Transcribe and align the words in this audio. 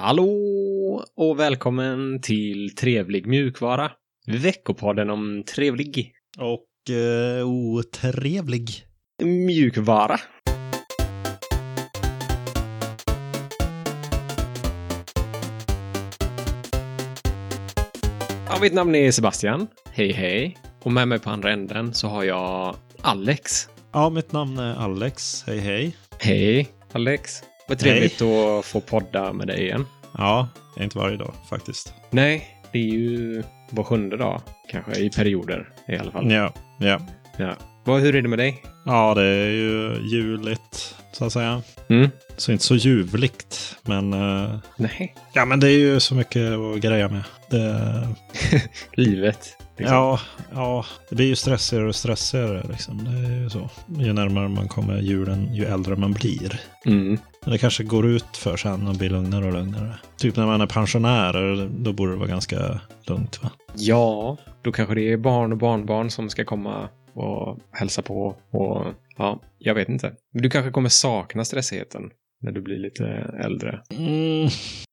Hallå 0.00 1.04
och 1.16 1.38
välkommen 1.38 2.20
till 2.20 2.74
Trevlig 2.74 3.26
mjukvara. 3.26 3.90
Veckopodden 4.26 5.10
om 5.10 5.44
trevlig 5.54 6.12
Och 6.38 6.94
eh, 6.94 7.46
otrevlig. 7.48 8.70
mjukvara. 9.22 10.20
Ja, 18.48 18.58
mitt 18.60 18.74
namn 18.74 18.94
är 18.94 19.10
Sebastian. 19.10 19.66
Hej 19.92 20.12
hej. 20.12 20.56
Och 20.82 20.92
med 20.92 21.08
mig 21.08 21.18
på 21.18 21.30
andra 21.30 21.52
änden 21.52 21.94
så 21.94 22.08
har 22.08 22.24
jag 22.24 22.76
Alex. 23.02 23.68
Ja, 23.92 24.10
mitt 24.10 24.32
namn 24.32 24.58
är 24.58 24.74
Alex. 24.74 25.44
Hej 25.46 25.58
hej. 25.58 25.96
Hej 26.18 26.68
Alex. 26.92 27.42
Vad 27.68 27.78
trevligt 27.78 28.22
att 28.22 28.64
få 28.64 28.80
podda 28.80 29.32
med 29.32 29.46
dig 29.46 29.62
igen. 29.62 29.86
Ja, 30.18 30.48
det 30.74 30.80
är 30.80 30.84
inte 30.84 30.98
varje 30.98 31.16
dag 31.16 31.34
faktiskt. 31.50 31.94
Nej, 32.10 32.48
det 32.72 32.78
är 32.78 32.82
ju 32.82 33.42
var 33.70 33.84
sjunde 33.84 34.16
dag 34.16 34.40
kanske 34.70 35.00
i 35.00 35.10
perioder 35.10 35.68
i 35.88 35.96
alla 35.96 36.10
fall. 36.10 36.30
Ja, 36.30 36.52
ja. 36.78 37.00
Ja. 37.38 37.54
Vad, 37.84 38.00
hur 38.00 38.14
är 38.14 38.22
det 38.22 38.28
med 38.28 38.38
dig? 38.38 38.62
Ja, 38.86 39.14
det 39.14 39.22
är 39.22 39.50
ju 39.50 40.00
juligt 40.12 40.94
så 41.12 41.24
att 41.24 41.32
säga. 41.32 41.62
Mm. 41.88 42.10
Så 42.36 42.52
inte 42.52 42.64
så 42.64 42.74
ljuvligt, 42.74 43.76
men 43.82 44.12
eh, 44.12 44.58
Nej. 44.76 45.14
ja, 45.32 45.44
men 45.44 45.60
det 45.60 45.66
är 45.68 45.78
ju 45.78 46.00
så 46.00 46.14
mycket 46.14 46.52
att 46.52 46.80
greja 46.80 47.08
med. 47.08 47.22
Det, 47.50 48.08
Livet. 48.92 49.56
Liksom. 49.78 49.96
ja, 49.96 50.20
ja, 50.52 50.84
det 51.08 51.16
blir 51.16 51.26
ju 51.26 51.36
stressigare 51.36 51.88
och 51.88 51.94
stressigare 51.94 52.62
liksom. 52.68 53.04
Det 53.04 53.10
är 53.10 53.42
ju 53.42 53.50
så. 53.50 53.70
Ju 53.98 54.12
närmare 54.12 54.48
man 54.48 54.68
kommer 54.68 55.00
julen, 55.00 55.54
ju 55.54 55.64
äldre 55.64 55.96
man 55.96 56.12
blir. 56.12 56.60
Mm. 56.86 57.18
Men 57.42 57.52
det 57.52 57.58
kanske 57.58 57.84
går 57.84 58.06
ut 58.06 58.36
för 58.36 58.56
sen 58.56 58.88
och 58.88 58.94
blir 58.94 59.10
lugnare 59.10 59.46
och 59.46 59.52
lugnare. 59.52 59.94
Typ 60.16 60.36
när 60.36 60.46
man 60.46 60.60
är 60.60 60.66
pensionär, 60.66 61.68
då 61.84 61.92
borde 61.92 62.12
det 62.12 62.18
vara 62.18 62.28
ganska 62.28 62.80
lugnt 63.06 63.42
va? 63.42 63.50
Ja, 63.74 64.36
då 64.62 64.72
kanske 64.72 64.94
det 64.94 65.12
är 65.12 65.16
barn 65.16 65.52
och 65.52 65.58
barnbarn 65.58 66.10
som 66.10 66.30
ska 66.30 66.44
komma 66.44 66.88
och 67.14 67.58
hälsa 67.72 68.02
på. 68.02 68.36
Och 68.50 68.86
ja, 69.16 69.40
jag 69.58 69.74
vet 69.74 69.88
inte. 69.88 70.12
Men 70.32 70.42
du 70.42 70.50
kanske 70.50 70.70
kommer 70.70 70.88
sakna 70.88 71.44
stressigheten 71.44 72.10
när 72.40 72.52
du 72.52 72.60
blir 72.60 72.78
lite 72.78 73.06
äldre. 73.44 73.80
Mm, 73.90 74.48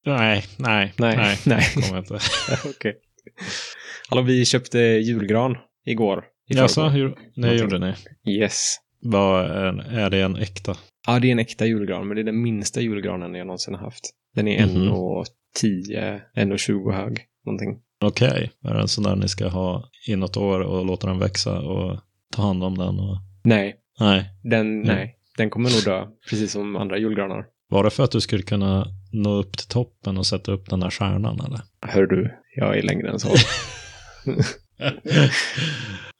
nej, 0.05 0.45
nej, 0.57 0.93
Nej, 0.97 1.39
nej, 1.45 1.63
kommer 1.73 1.87
jag 1.87 1.97
inte. 1.97 2.19
Okej. 2.69 2.95
Hallå, 4.09 4.21
vi 4.21 4.45
köpte 4.45 4.79
julgran 4.79 5.57
igår. 5.85 6.23
Jaså, 6.47 6.89
det 7.35 7.55
gjorde 7.55 7.79
ni? 7.79 7.93
Yes. 8.39 8.75
Vad 9.01 9.45
är, 9.45 10.09
det 10.09 10.21
en 10.21 10.35
äkta? 10.35 10.75
Ja, 11.07 11.19
det 11.19 11.27
är 11.27 11.31
en 11.31 11.39
äkta 11.39 11.65
julgran, 11.65 12.07
men 12.07 12.15
det 12.15 12.21
är 12.21 12.23
den 12.23 12.41
minsta 12.41 12.81
julgranen 12.81 13.35
jag 13.35 13.47
någonsin 13.47 13.73
har 13.73 13.81
haft. 13.81 14.03
Den 14.35 14.47
är 14.47 14.65
Mhm. 14.67 14.91
1,10, 14.91 16.21
1,20 16.35 16.91
hög. 16.91 17.19
Någonting. 17.45 17.79
Okej, 18.03 18.51
är 18.63 18.73
det 18.73 18.81
en 18.81 18.87
sån 18.87 19.03
där 19.03 19.15
ni 19.15 19.27
ska 19.27 19.47
ha 19.47 19.89
i 20.07 20.15
något 20.15 20.37
år 20.37 20.59
och 20.59 20.85
låta 20.85 21.07
den 21.07 21.19
växa 21.19 21.59
och 21.61 21.99
ta 22.35 22.41
hand 22.41 22.63
om 22.63 22.77
den? 22.77 22.99
Och... 22.99 23.17
Nej, 23.43 23.75
Nej, 23.99 24.29
den, 24.43 24.61
Mm. 24.83 24.87
nej, 24.95 25.15
den 25.37 25.49
kommer 25.49 25.69
nog 25.69 25.83
dö, 25.85 26.07
precis 26.29 26.51
som 26.51 26.75
andra 26.75 26.97
julgranar. 26.97 27.45
var 27.69 27.83
det 27.83 27.89
för 27.89 28.03
att 28.03 28.11
du 28.11 28.21
skulle 28.21 28.43
kunna 28.43 28.87
nå 29.23 29.33
upp 29.33 29.57
till 29.57 29.67
toppen 29.67 30.17
och 30.17 30.25
sätta 30.25 30.51
upp 30.51 30.69
den 30.69 30.79
där 30.79 30.89
stjärnan 30.89 31.39
eller? 31.45 31.59
Hör 31.81 32.05
du, 32.05 32.31
jag 32.55 32.77
är 32.77 32.81
längre 32.81 33.09
än 33.09 33.19
så. 33.19 33.29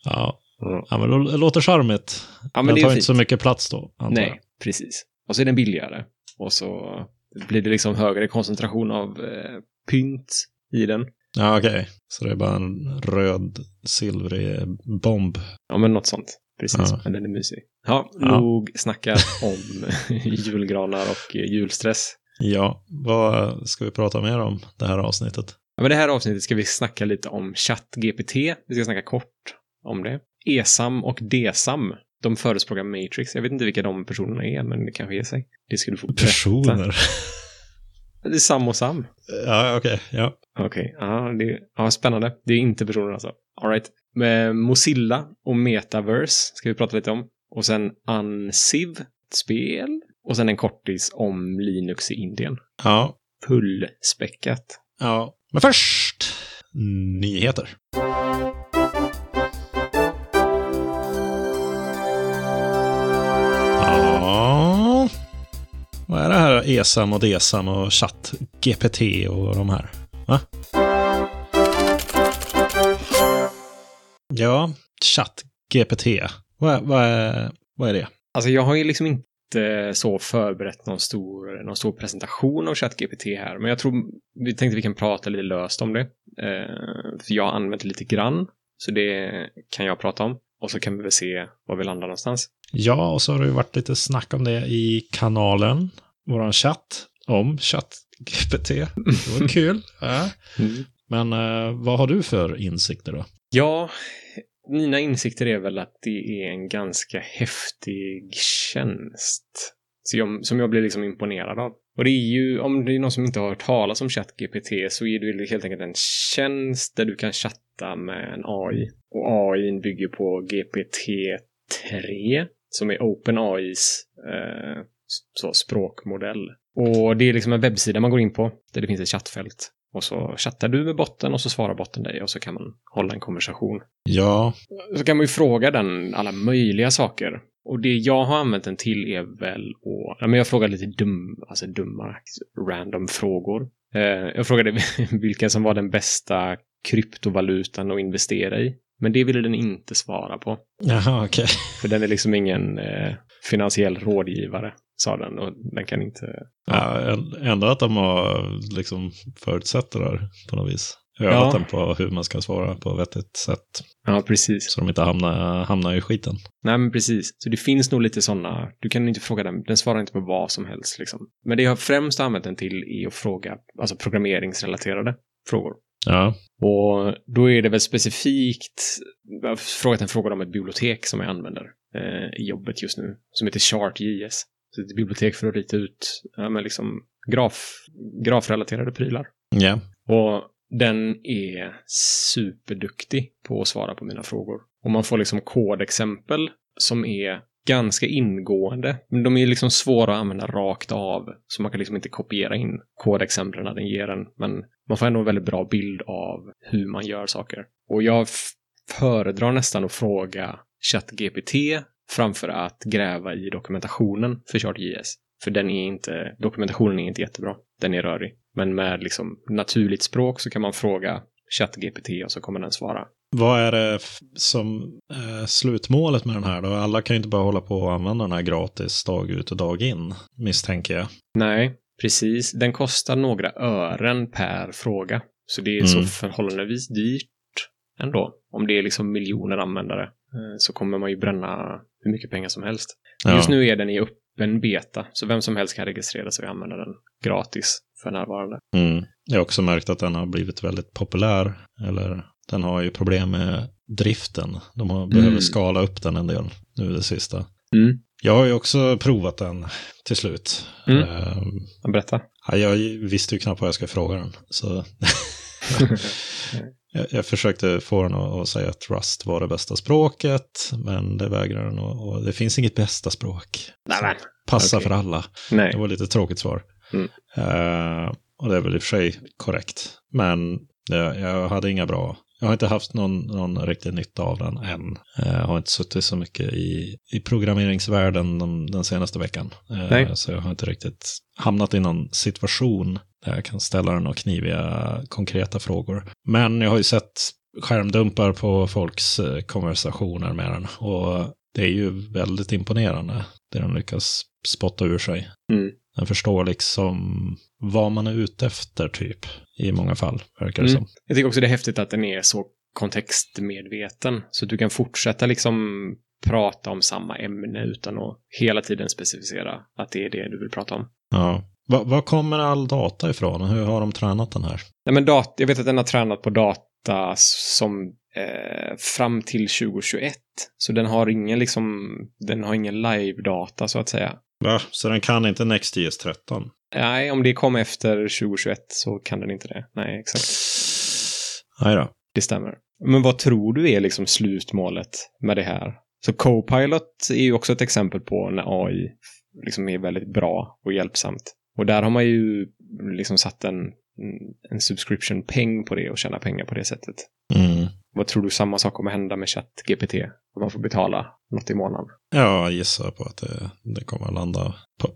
ja. 0.03 0.39
Ja. 0.59 0.85
ja, 0.89 0.97
men 0.97 1.25
det 1.25 1.37
låter 1.37 1.61
charmigt. 1.61 2.27
Ja, 2.53 2.61
men 2.61 2.75
den 2.75 2.83
tar 2.83 2.91
inte 2.91 3.01
så 3.05 3.13
mycket 3.13 3.39
plats 3.39 3.69
då, 3.69 3.91
Nej, 4.09 4.41
precis. 4.63 5.05
Och 5.27 5.35
så 5.35 5.41
är 5.41 5.45
den 5.45 5.55
billigare. 5.55 6.03
Och 6.37 6.53
så 6.53 6.99
blir 7.47 7.61
det 7.61 7.69
liksom 7.69 7.95
högre 7.95 8.27
koncentration 8.27 8.91
av 8.91 9.09
eh, 9.09 9.59
pynt 9.91 10.45
i 10.73 10.85
den. 10.85 11.01
jag. 11.01 11.09
Ja, 11.45 11.57
okej. 11.57 11.87
Så 12.07 12.25
det 12.25 12.31
är 12.31 12.35
bara 12.35 12.55
en 12.55 13.01
röd, 13.01 13.59
silvrig 13.85 14.57
bomb. 15.03 15.37
Ja, 15.69 15.77
men 15.77 15.93
något 15.93 16.07
sånt. 16.07 16.37
Precis, 16.59 16.79
Ja. 16.91 16.99
men 17.03 17.13
den 17.13 17.25
är 17.25 17.29
mysig. 17.29 17.59
Ja, 17.87 18.09
Ja. 18.19 18.39
nog 18.39 18.71
snackat 18.75 19.23
om 19.43 19.85
julgranar 20.25 21.05
och 21.11 21.35
julstress. 21.35 22.13
Ja, 22.39 22.83
vad 22.87 23.69
ska 23.69 23.85
vi 23.85 23.91
prata 23.91 24.21
mer 24.21 24.39
om 24.39 24.59
det 24.77 24.85
här 24.85 24.97
avsnittet? 24.97 25.55
Ja, 25.75 25.83
men 25.83 25.89
det 25.89 25.95
här 25.95 26.07
avsnittet 26.07 26.43
ska 26.43 26.55
vi 26.55 26.65
snacka 26.65 27.05
lite 27.05 27.29
om 27.29 27.53
ChatGPT. 27.53 28.35
Vi 28.67 28.75
ska 28.75 28.85
snacka 28.85 29.01
kort 29.01 29.55
om 29.83 30.03
det. 30.03 30.19
ESAM 30.45 31.03
och 31.03 31.19
DESAM. 31.21 31.93
De 32.21 32.35
förespråkar 32.35 32.83
Matrix. 32.83 33.35
Jag 33.35 33.41
vet 33.41 33.51
inte 33.51 33.65
vilka 33.65 33.81
de 33.81 34.05
personerna 34.05 34.45
är, 34.45 34.63
men 34.63 34.85
det 34.85 34.91
kanske 34.91 35.15
ger 35.15 35.23
sig. 35.23 35.47
Det 35.69 35.77
ska 35.77 35.91
du 35.91 35.97
få 35.97 36.07
berätta. 36.07 36.25
Personer. 36.25 36.95
Det 38.23 38.35
är 38.35 38.39
Sam 38.39 38.67
och 38.67 38.75
Sam. 38.75 39.07
Ja, 39.45 39.77
okej. 39.77 39.99
Ja. 40.11 40.37
Okej, 40.59 40.95
ja, 40.99 41.33
det 41.39 41.59
ja, 41.75 41.91
spännande. 41.91 42.35
Det 42.45 42.53
är 42.53 42.57
inte 42.57 42.85
personer 42.85 43.11
alltså. 43.11 43.31
All 43.61 43.69
right. 43.69 43.91
Med 44.15 44.55
Mozilla 44.55 45.27
och 45.45 45.55
Metaverse 45.55 46.51
ska 46.55 46.69
vi 46.69 46.75
prata 46.75 46.95
lite 46.95 47.11
om. 47.11 47.27
Och 47.49 47.65
sen 47.65 47.91
ett 49.29 49.35
spel. 49.35 50.01
Och 50.25 50.35
sen 50.35 50.49
en 50.49 50.57
kortis 50.57 51.11
om 51.13 51.59
Linux 51.59 52.11
i 52.11 52.13
Indien. 52.13 52.57
Ja. 52.83 53.15
Fullspäckat. 53.47 54.65
ja. 54.99 55.35
Men 55.51 55.61
först, 55.61 56.23
nyheter. 57.21 57.69
Ja. 63.81 65.09
Vad 66.07 66.21
är 66.21 66.29
det 66.29 66.35
här 66.35 66.63
ESAM 66.69 67.13
och 67.13 67.19
DESAM 67.19 67.67
och 67.67 67.93
ChatGPT 67.93 69.01
och 69.29 69.55
de 69.55 69.69
här? 69.69 69.91
Va? 70.27 70.39
Ja, 74.33 74.73
ChatGPT. 75.05 76.07
Vad, 76.57 76.83
vad, 76.83 77.03
är, 77.03 77.51
vad 77.75 77.89
är 77.89 77.93
det? 77.93 78.07
Alltså 78.33 78.49
jag 78.49 78.61
har 78.61 78.75
ju 78.75 78.83
liksom 78.83 79.07
inte 79.07 79.23
så 79.93 80.19
förberett 80.19 80.85
någon 80.85 80.99
stor, 80.99 81.63
någon 81.63 81.75
stor 81.75 81.91
presentation 81.91 82.67
av 82.67 82.75
ChatGPT 82.75 83.25
här. 83.25 83.57
Men 83.59 83.69
jag 83.69 83.79
tror 83.79 83.93
vi 84.45 84.55
tänkte 84.55 84.75
vi 84.75 84.81
kan 84.81 84.95
prata 84.95 85.29
lite 85.29 85.43
löst 85.43 85.81
om 85.81 85.93
det. 85.93 86.01
Eh, 86.37 87.17
för 87.23 87.33
jag 87.33 87.43
har 87.43 87.51
använt 87.51 87.81
det 87.81 87.87
lite 87.87 88.03
grann. 88.03 88.47
Så 88.77 88.91
det 88.91 89.31
kan 89.69 89.85
jag 89.85 89.99
prata 89.99 90.23
om. 90.23 90.39
Och 90.61 90.71
så 90.71 90.79
kan 90.79 90.97
vi 90.97 91.03
väl 91.03 91.11
se 91.11 91.47
var 91.65 91.75
vi 91.75 91.83
landar 91.83 92.07
någonstans. 92.07 92.49
Ja, 92.71 93.11
och 93.11 93.21
så 93.21 93.31
har 93.31 93.39
det 93.39 93.45
ju 93.45 93.51
varit 93.51 93.75
lite 93.75 93.95
snack 93.95 94.33
om 94.33 94.43
det 94.43 94.65
i 94.67 95.07
kanalen, 95.11 95.89
våran 96.25 96.53
chatt, 96.53 97.05
om 97.27 97.57
ChatGPT. 97.57 98.67
Det 98.67 99.39
var 99.39 99.47
kul. 99.49 99.81
Ja. 100.01 100.29
Men 101.07 101.33
eh, 101.33 101.71
vad 101.71 101.99
har 101.99 102.07
du 102.07 102.23
för 102.23 102.61
insikter 102.61 103.11
då? 103.11 103.25
Ja, 103.49 103.89
mina 104.69 104.99
insikter 104.99 105.45
är 105.45 105.59
väl 105.59 105.77
att 105.77 105.93
det 106.01 106.43
är 106.43 106.51
en 106.51 106.67
ganska 106.67 107.19
häftig 107.19 108.33
tjänst. 108.73 109.75
Jag, 110.13 110.45
som 110.45 110.59
jag 110.59 110.69
blir 110.69 110.81
liksom 110.81 111.03
imponerad 111.03 111.59
av. 111.59 111.71
Och 111.97 112.03
det 112.03 112.09
är 112.09 112.33
ju, 112.33 112.59
om 112.59 112.85
det 112.85 112.95
är 112.95 112.99
någon 112.99 113.11
som 113.11 113.25
inte 113.25 113.39
har 113.39 113.49
hört 113.49 113.65
talas 113.65 114.01
om 114.01 114.09
ChatGPT 114.09 114.69
så 114.89 115.05
är 115.05 115.19
det 115.19 115.25
ju 115.25 115.47
helt 115.49 115.63
enkelt 115.63 115.81
en 115.81 115.93
tjänst 116.35 116.97
där 116.97 117.05
du 117.05 117.15
kan 117.15 117.33
chatta 117.33 117.95
med 117.95 118.33
en 118.33 118.41
AI. 118.45 118.89
Och 119.09 119.51
AI 119.51 119.79
bygger 119.79 120.07
på 120.07 120.47
GPT-3 120.51 122.47
som 122.69 122.89
är 122.89 123.01
OpenAIs 123.01 124.03
eh, 124.17 124.83
så, 125.33 125.53
språkmodell. 125.53 126.49
Och 126.75 127.17
det 127.17 127.29
är 127.29 127.33
liksom 127.33 127.53
en 127.53 127.61
webbsida 127.61 127.99
man 127.99 128.11
går 128.11 128.19
in 128.19 128.33
på 128.33 128.51
där 128.73 128.81
det 128.81 128.87
finns 128.87 129.01
ett 129.01 129.09
chattfält. 129.09 129.71
Och 129.95 130.03
så 130.03 130.35
chattar 130.37 130.67
du 130.67 130.83
med 130.83 130.95
botten 130.95 131.33
och 131.33 131.41
så 131.41 131.49
svarar 131.49 131.75
botten 131.75 132.03
dig 132.03 132.21
och 132.21 132.29
så 132.29 132.39
kan 132.39 132.53
man 132.53 132.73
hålla 132.91 133.13
en 133.13 133.19
konversation. 133.19 133.81
Ja, 134.03 134.53
Så 134.97 135.03
kan 135.03 135.17
man 135.17 135.23
ju 135.23 135.27
fråga 135.27 135.71
den 135.71 136.15
alla 136.15 136.31
möjliga 136.31 136.91
saker. 136.91 137.41
Och 137.65 137.79
det 137.79 137.95
jag 137.95 138.23
har 138.23 138.37
använt 138.37 138.63
den 138.63 138.75
till 138.75 139.13
är 139.13 139.39
väl 139.39 139.69
att... 139.69 140.17
Ja, 140.19 140.27
men 140.27 140.37
jag 140.37 140.47
frågade 140.47 140.71
lite 140.71 140.85
dum, 140.85 141.43
alltså 141.47 141.67
dumma, 141.67 142.15
random 142.69 143.07
frågor. 143.07 143.69
Eh, 143.95 144.01
jag 144.35 144.47
frågade 144.47 144.77
vilken 145.11 145.49
som 145.49 145.63
var 145.63 145.73
den 145.73 145.89
bästa 145.89 146.57
kryptovalutan 146.89 147.91
att 147.91 147.99
investera 147.99 148.61
i. 148.61 148.75
Men 149.01 149.13
det 149.13 149.23
ville 149.23 149.41
den 149.41 149.55
inte 149.55 149.95
svara 149.95 150.37
på. 150.37 150.57
jaha, 150.83 151.25
okej. 151.25 151.45
För 151.81 151.87
den 151.87 152.03
är 152.03 152.07
liksom 152.07 152.33
ingen 152.33 152.77
eh, 152.79 153.13
finansiell 153.49 153.95
rådgivare, 153.99 154.73
sa 154.95 155.17
den. 155.17 155.39
Och 155.39 155.53
den 155.75 155.85
kan 155.85 156.01
inte... 156.01 156.25
Ja, 156.67 156.99
än- 156.99 157.33
ändå 157.47 157.67
att 157.67 157.79
de 157.79 157.95
har 157.97 158.49
liksom 158.75 159.11
förutsatt 159.39 159.91
det 159.91 159.99
där 159.99 160.29
på 160.49 160.55
något 160.55 160.73
vis. 160.73 160.97
Övat 161.19 161.33
Ja. 161.33 161.51
den 161.59 161.65
på 161.65 161.93
hur 161.93 162.09
man 162.11 162.23
ska 162.23 162.41
svara 162.41 162.75
på 162.75 162.95
vettigt 162.95 163.37
sätt. 163.37 163.59
Ja, 164.07 164.21
precis. 164.21 164.71
Så 164.73 164.81
de 164.81 164.89
inte 164.89 165.01
hamnar, 165.01 165.63
hamnar 165.63 165.95
i 165.95 166.01
skiten. 166.01 166.35
Nej, 166.63 166.77
men 166.77 166.91
precis. 166.91 167.29
Så 167.37 167.49
det 167.49 167.57
finns 167.57 167.91
nog 167.91 168.01
lite 168.01 168.21
sådana. 168.21 168.69
Du 168.79 168.89
kan 168.89 169.07
inte 169.07 169.19
fråga 169.19 169.43
den. 169.43 169.63
Den 169.63 169.77
svarar 169.77 169.99
inte 169.99 170.11
på 170.11 170.19
vad 170.19 170.51
som 170.51 170.65
helst. 170.65 170.99
Liksom. 170.99 171.19
Men 171.45 171.57
det 171.57 171.63
jag 171.63 171.79
främst 171.79 172.19
använt 172.19 172.43
den 172.43 172.55
till 172.55 172.83
är 173.03 173.07
att 173.07 173.13
fråga 173.13 173.55
alltså 173.79 173.95
programmeringsrelaterade 173.95 175.15
frågor. 175.49 175.73
Ja, 176.05 176.35
Och 176.61 177.15
då 177.35 177.51
är 177.51 177.61
det 177.61 177.69
väl 177.69 177.79
specifikt 177.79 178.99
jag 179.41 179.49
har 179.49 179.55
frågat 179.55 180.01
en 180.01 180.07
fråga 180.07 180.33
om 180.33 180.41
ett 180.41 180.51
bibliotek 180.51 181.05
som 181.05 181.19
jag 181.19 181.29
använder 181.29 181.71
eh, 181.95 182.41
i 182.41 182.49
jobbet 182.49 182.81
just 182.81 182.97
nu. 182.97 183.17
Som 183.31 183.47
heter 183.47 183.59
ChartJS. 183.59 184.43
Så 184.75 184.81
ett 184.81 184.95
bibliotek 184.95 185.35
för 185.35 185.47
att 185.47 185.55
rita 185.55 185.77
ut 185.77 186.23
ja, 186.37 186.49
men 186.49 186.63
liksom 186.63 187.05
graf, 187.31 187.71
grafrelaterade 188.25 188.91
prylar. 188.91 189.27
Ja. 189.55 189.79
Och 190.07 190.43
den 190.69 191.25
är 191.25 191.81
superduktig 191.85 193.31
på 193.47 193.61
att 193.61 193.67
svara 193.67 193.95
på 193.95 194.05
mina 194.05 194.23
frågor. 194.23 194.61
Och 194.83 194.91
man 194.91 195.03
får 195.03 195.17
liksom 195.17 195.41
kodexempel 195.41 196.49
som 196.79 197.05
är 197.05 197.41
ganska 197.67 198.05
ingående. 198.05 198.97
Men 199.09 199.23
de 199.23 199.37
är 199.37 199.47
liksom 199.47 199.71
svåra 199.71 200.13
att 200.13 200.19
använda 200.19 200.47
rakt 200.47 200.91
av. 200.91 201.29
Så 201.47 201.61
man 201.61 201.71
kan 201.71 201.79
liksom 201.79 201.95
inte 201.95 202.09
kopiera 202.09 202.55
in 202.55 202.79
kodexemplen 202.93 203.75
den 203.75 203.87
ger 203.87 204.07
en. 204.07 204.27
Men 204.37 204.63
man 204.89 204.97
får 204.97 205.05
ändå 205.05 205.19
en 205.19 205.25
väldigt 205.25 205.45
bra 205.45 205.67
bild 205.71 206.01
av 206.01 206.51
hur 206.59 206.87
man 206.87 207.05
gör 207.05 207.25
saker. 207.25 207.65
Och 207.89 208.03
jag 208.03 208.27
föredrar 208.99 209.51
nästan 209.51 209.85
att 209.85 209.91
fråga 209.91 210.59
ChatGPT 210.91 211.53
framför 212.09 212.49
att 212.49 212.83
gräva 212.85 213.33
i 213.33 213.49
dokumentationen 213.49 214.41
för 214.51 214.59
ChartJS. 214.59 215.15
För 215.43 215.51
den 215.51 215.69
är 215.69 215.85
inte, 215.87 216.35
dokumentationen 216.39 216.99
är 216.99 217.07
inte 217.07 217.21
jättebra. 217.21 217.55
Den 217.81 217.93
är 217.93 218.01
rörig. 218.01 218.35
Men 218.55 218.75
med 218.75 219.03
liksom 219.03 219.39
naturligt 219.49 220.03
språk 220.03 220.39
så 220.39 220.49
kan 220.49 220.61
man 220.61 220.73
fråga 220.73 221.21
ChatGPT 221.57 222.09
och 222.25 222.31
så 222.31 222.41
kommer 222.41 222.59
den 222.59 222.71
svara. 222.71 223.07
Vad 223.37 223.59
är 223.59 223.71
det 223.71 223.99
som 224.35 224.99
är 225.13 225.45
slutmålet 225.45 226.25
med 226.25 226.35
den 226.35 226.43
här 226.43 226.61
då? 226.61 226.67
Alla 226.67 227.01
kan 227.01 227.13
ju 227.13 227.17
inte 227.17 227.29
bara 227.29 227.43
hålla 227.43 227.61
på 227.61 227.75
och 227.75 227.93
använda 227.93 228.23
den 228.23 228.31
här 228.31 228.41
gratis 228.41 229.03
dag 229.03 229.29
ut 229.29 229.51
och 229.51 229.57
dag 229.57 229.81
in, 229.81 230.13
misstänker 230.37 230.97
jag. 230.97 231.07
Nej, 231.37 231.75
precis. 232.01 232.51
Den 232.51 232.73
kostar 232.73 233.15
några 233.15 233.51
ören 233.51 234.31
per 234.31 234.71
fråga. 234.71 235.21
Så 235.45 235.61
det 235.61 235.71
är 235.71 235.79
mm. 235.79 235.87
så 235.87 236.03
förhållandevis 236.03 236.87
dyrt 236.87 237.29
ändå. 237.99 238.33
Om 238.51 238.67
det 238.67 238.77
är 238.77 238.83
liksom 238.83 239.11
miljoner 239.11 239.57
användare 239.57 240.03
eh, 240.03 240.55
så 240.57 240.73
kommer 240.73 240.97
man 240.97 241.09
ju 241.09 241.17
bränna 241.17 241.81
hur 241.99 242.11
mycket 242.11 242.31
pengar 242.31 242.49
som 242.49 242.63
helst. 242.63 242.89
Ja. 243.25 243.35
Just 243.35 243.49
nu 243.49 243.67
är 243.67 243.75
den 243.75 243.89
i 243.89 243.99
öppen 243.99 244.59
beta, 244.59 245.05
så 245.13 245.25
vem 245.25 245.41
som 245.41 245.55
helst 245.55 245.75
kan 245.75 245.85
registrera 245.85 246.31
sig 246.31 246.45
och 246.45 246.51
använda 246.51 246.75
den 246.77 246.93
gratis 247.23 247.79
för 248.03 248.11
närvarande. 248.11 248.59
Mm. 248.75 249.05
Jag 249.25 249.37
har 249.37 249.41
också 249.41 249.61
märkt 249.61 249.89
att 249.89 249.99
den 249.99 250.15
har 250.15 250.25
blivit 250.25 250.63
väldigt 250.63 250.93
populär, 250.93 251.53
eller 251.87 252.34
den 252.49 252.63
har 252.63 252.81
ju 252.81 252.91
problem 252.91 253.31
med 253.31 253.69
driften. 253.97 254.57
De 254.73 254.89
har, 254.89 255.03
mm. 255.03 255.09
behöver 255.09 255.39
skala 255.39 255.81
upp 255.81 256.01
den 256.01 256.15
en 256.15 256.27
del 256.27 256.49
nu 256.77 256.93
det 256.93 257.03
sista. 257.03 257.45
Mm. 257.75 257.99
Jag 258.21 258.35
har 258.35 258.45
ju 258.45 258.53
också 258.53 258.97
provat 258.97 259.37
den 259.37 259.65
till 260.05 260.15
slut. 260.15 260.65
Mm. 260.87 261.03
Uh, 261.03 261.43
Berätta. 261.91 262.21
Ja, 262.47 262.57
jag 262.57 262.75
visste 263.09 263.35
ju 263.35 263.39
knappt 263.39 263.61
vad 263.61 263.67
jag 263.67 263.75
skulle 263.75 263.87
fråga 263.87 264.15
den. 264.15 264.35
Så 264.49 264.67
jag, 266.91 267.05
jag, 267.09 267.25
försökte 267.25 267.79
få 267.79 268.03
den 268.03 268.13
att, 268.13 268.47
säga 268.47 268.69
att 268.69 268.89
Rust 268.89 269.25
var 269.25 269.41
det 269.41 269.47
bästa 269.47 269.75
språket, 269.75 270.71
men 270.85 271.17
det 271.17 271.29
vägrar 271.29 271.65
den 271.65 271.79
och, 271.79 272.07
och 272.07 272.25
det 272.25 272.33
finns 272.33 272.59
inget 272.59 272.75
bästa 272.75 273.09
språk. 273.09 273.71
Nej, 273.89 274.17
Passa 274.47 274.77
okay. 274.77 274.89
för 274.89 274.95
alla. 274.95 275.25
Nej. 275.51 275.71
Det 275.71 275.77
var 275.77 275.87
lite 275.87 276.07
tråkigt 276.07 276.39
svar. 276.39 276.63
Mm. 276.93 277.07
Uh, 277.37 278.13
och 278.37 278.49
det 278.49 278.57
är 278.57 278.61
väl 278.61 278.75
i 278.75 278.77
och 278.77 278.83
för 278.83 278.97
sig 278.97 279.19
korrekt. 279.37 279.91
Men 280.11 280.59
det, 280.89 281.19
jag 281.19 281.49
hade 281.49 281.71
inga 281.71 281.85
bra 281.85 282.17
jag 282.39 282.47
har 282.47 282.53
inte 282.53 282.67
haft 282.67 282.93
någon, 282.93 283.19
någon 283.19 283.65
riktig 283.65 283.93
nytta 283.93 284.23
av 284.23 284.37
den 284.37 284.57
än. 284.57 284.97
Jag 285.17 285.27
eh, 285.27 285.33
har 285.33 285.57
inte 285.57 285.71
suttit 285.71 286.03
så 286.03 286.15
mycket 286.15 286.53
i, 286.53 286.97
i 287.13 287.19
programmeringsvärlden 287.19 288.39
den, 288.39 288.65
den 288.65 288.83
senaste 288.83 289.19
veckan. 289.19 289.53
Eh, 289.69 289.89
Nej. 289.89 290.09
Så 290.13 290.31
jag 290.31 290.41
har 290.41 290.49
inte 290.49 290.65
riktigt 290.65 291.17
hamnat 291.37 291.73
i 291.73 291.79
någon 291.79 292.09
situation 292.11 292.99
där 293.25 293.35
jag 293.35 293.45
kan 293.45 293.59
ställa 293.59 293.91
den 293.91 294.07
och 294.07 294.17
kniviga 294.17 295.01
konkreta 295.09 295.59
frågor. 295.59 296.03
Men 296.27 296.61
jag 296.61 296.69
har 296.69 296.77
ju 296.77 296.83
sett 296.83 297.11
skärmdumpar 297.61 298.33
på 298.33 298.67
folks 298.67 299.19
eh, 299.19 299.41
konversationer 299.41 300.33
med 300.33 300.51
den. 300.51 300.67
Och 300.79 301.35
det 301.53 301.61
är 301.61 301.71
ju 301.71 301.89
väldigt 302.11 302.51
imponerande 302.51 303.25
det 303.51 303.59
de 303.59 303.75
lyckas 303.75 304.21
spotta 304.47 304.85
ur 304.85 304.97
sig. 304.97 305.29
Mm. 305.51 305.71
Den 305.95 306.05
förstår 306.05 306.45
liksom 306.45 306.97
vad 307.59 307.91
man 307.91 308.07
är 308.07 308.13
ute 308.13 308.45
efter 308.45 308.87
typ 308.87 309.25
i 309.57 309.71
många 309.71 309.95
fall, 309.95 310.23
verkar 310.39 310.63
det 310.63 310.69
mm. 310.69 310.81
som. 310.81 310.87
Jag 311.07 311.17
tycker 311.17 311.27
också 311.27 311.39
det 311.39 311.47
är 311.47 311.49
häftigt 311.49 311.79
att 311.79 311.89
den 311.89 312.03
är 312.03 312.21
så 312.21 312.45
kontextmedveten. 312.73 314.21
Så 314.31 314.45
du 314.45 314.57
kan 314.57 314.69
fortsätta 314.69 315.25
liksom 315.25 315.55
prata 316.25 316.71
om 316.71 316.81
samma 316.81 317.17
ämne 317.17 317.63
utan 317.63 317.97
att 317.97 318.19
hela 318.39 318.61
tiden 318.61 318.89
specificera 318.89 319.59
att 319.77 319.91
det 319.91 320.05
är 320.05 320.09
det 320.09 320.29
du 320.29 320.39
vill 320.39 320.49
prata 320.49 320.75
om. 320.75 320.89
Ja. 321.11 321.43
Var 321.67 322.01
kommer 322.01 322.39
all 322.39 322.67
data 322.67 323.09
ifrån? 323.09 323.41
Hur 323.41 323.65
har 323.65 323.79
de 323.79 323.91
tränat 323.91 324.31
den 324.31 324.43
här? 324.43 324.61
Nej, 324.85 324.93
men 324.93 325.05
dat 325.05 325.33
jag 325.37 325.47
vet 325.47 325.59
att 325.59 325.65
den 325.65 325.77
har 325.77 325.83
tränat 325.83 326.21
på 326.21 326.29
data 326.29 327.13
som 327.17 327.93
eh, 328.15 328.75
fram 328.97 329.21
till 329.21 329.47
2021. 329.47 330.13
Så 330.57 330.71
den 330.71 330.85
har 330.85 331.09
ingen 331.09 331.39
liksom, 331.39 331.89
den 332.27 332.43
har 332.43 332.53
ingen 332.53 332.81
live-data 332.81 333.67
så 333.67 333.79
att 333.79 333.89
säga. 333.89 334.17
Va? 334.43 334.61
Så 334.71 334.89
den 334.89 335.01
kan 335.01 335.25
inte 335.25 335.45
NextJS 335.45 335.97
13? 335.97 336.43
Nej, 336.75 337.11
om 337.11 337.23
det 337.23 337.33
kom 337.33 337.55
efter 337.55 337.95
2021 337.95 338.57
så 338.67 338.99
kan 338.99 339.19
den 339.19 339.31
inte 339.31 339.47
det. 339.47 339.65
Nej, 339.75 339.99
exakt. 339.99 340.25
Nej 341.61 341.75
då. 341.75 341.91
Det 342.13 342.21
stämmer. 342.21 342.53
Men 342.85 343.01
vad 343.01 343.17
tror 343.17 343.53
du 343.53 343.71
är 343.71 343.79
liksom 343.79 344.07
slutmålet 344.07 344.97
med 345.21 345.37
det 345.37 345.43
här? 345.43 345.73
Så 346.05 346.13
Copilot 346.13 347.09
är 347.11 347.23
ju 347.23 347.33
också 347.33 347.53
ett 347.53 347.61
exempel 347.61 347.99
på 347.99 348.29
när 348.29 348.65
AI 348.65 348.91
liksom 349.45 349.69
är 349.69 349.77
väldigt 349.77 350.13
bra 350.13 350.59
och 350.65 350.73
hjälpsamt. 350.73 351.33
Och 351.57 351.65
där 351.65 351.83
har 351.83 351.89
man 351.89 352.05
ju 352.05 352.47
liksom 352.97 353.17
satt 353.17 353.43
en, 353.43 353.55
en 354.51 354.61
subscription-peng 354.61 355.65
på 355.65 355.75
det 355.75 355.89
och 355.89 355.97
tjäna 355.97 356.19
pengar 356.19 356.45
på 356.45 356.55
det 356.55 356.65
sättet. 356.65 356.95
Mm. 357.35 357.67
Vad 357.95 358.07
tror 358.07 358.23
du 358.23 358.29
samma 358.29 358.57
sak 358.57 358.73
kommer 358.73 358.91
hända 358.91 359.15
med 359.15 359.29
ChatGPT? 359.29 359.93
Om 360.35 360.41
man 360.41 360.51
får 360.51 360.59
betala 360.59 361.05
något 361.31 361.49
i 361.49 361.53
månaden? 361.53 361.87
Ja, 362.15 362.43
jag 362.43 362.51
gissar 362.51 362.91
på 362.91 363.03
att 363.03 363.17
det, 363.17 363.51
det 363.63 363.83
kommer 363.83 364.07
att 364.07 364.13
landa 364.13 364.55
på, 364.79 364.87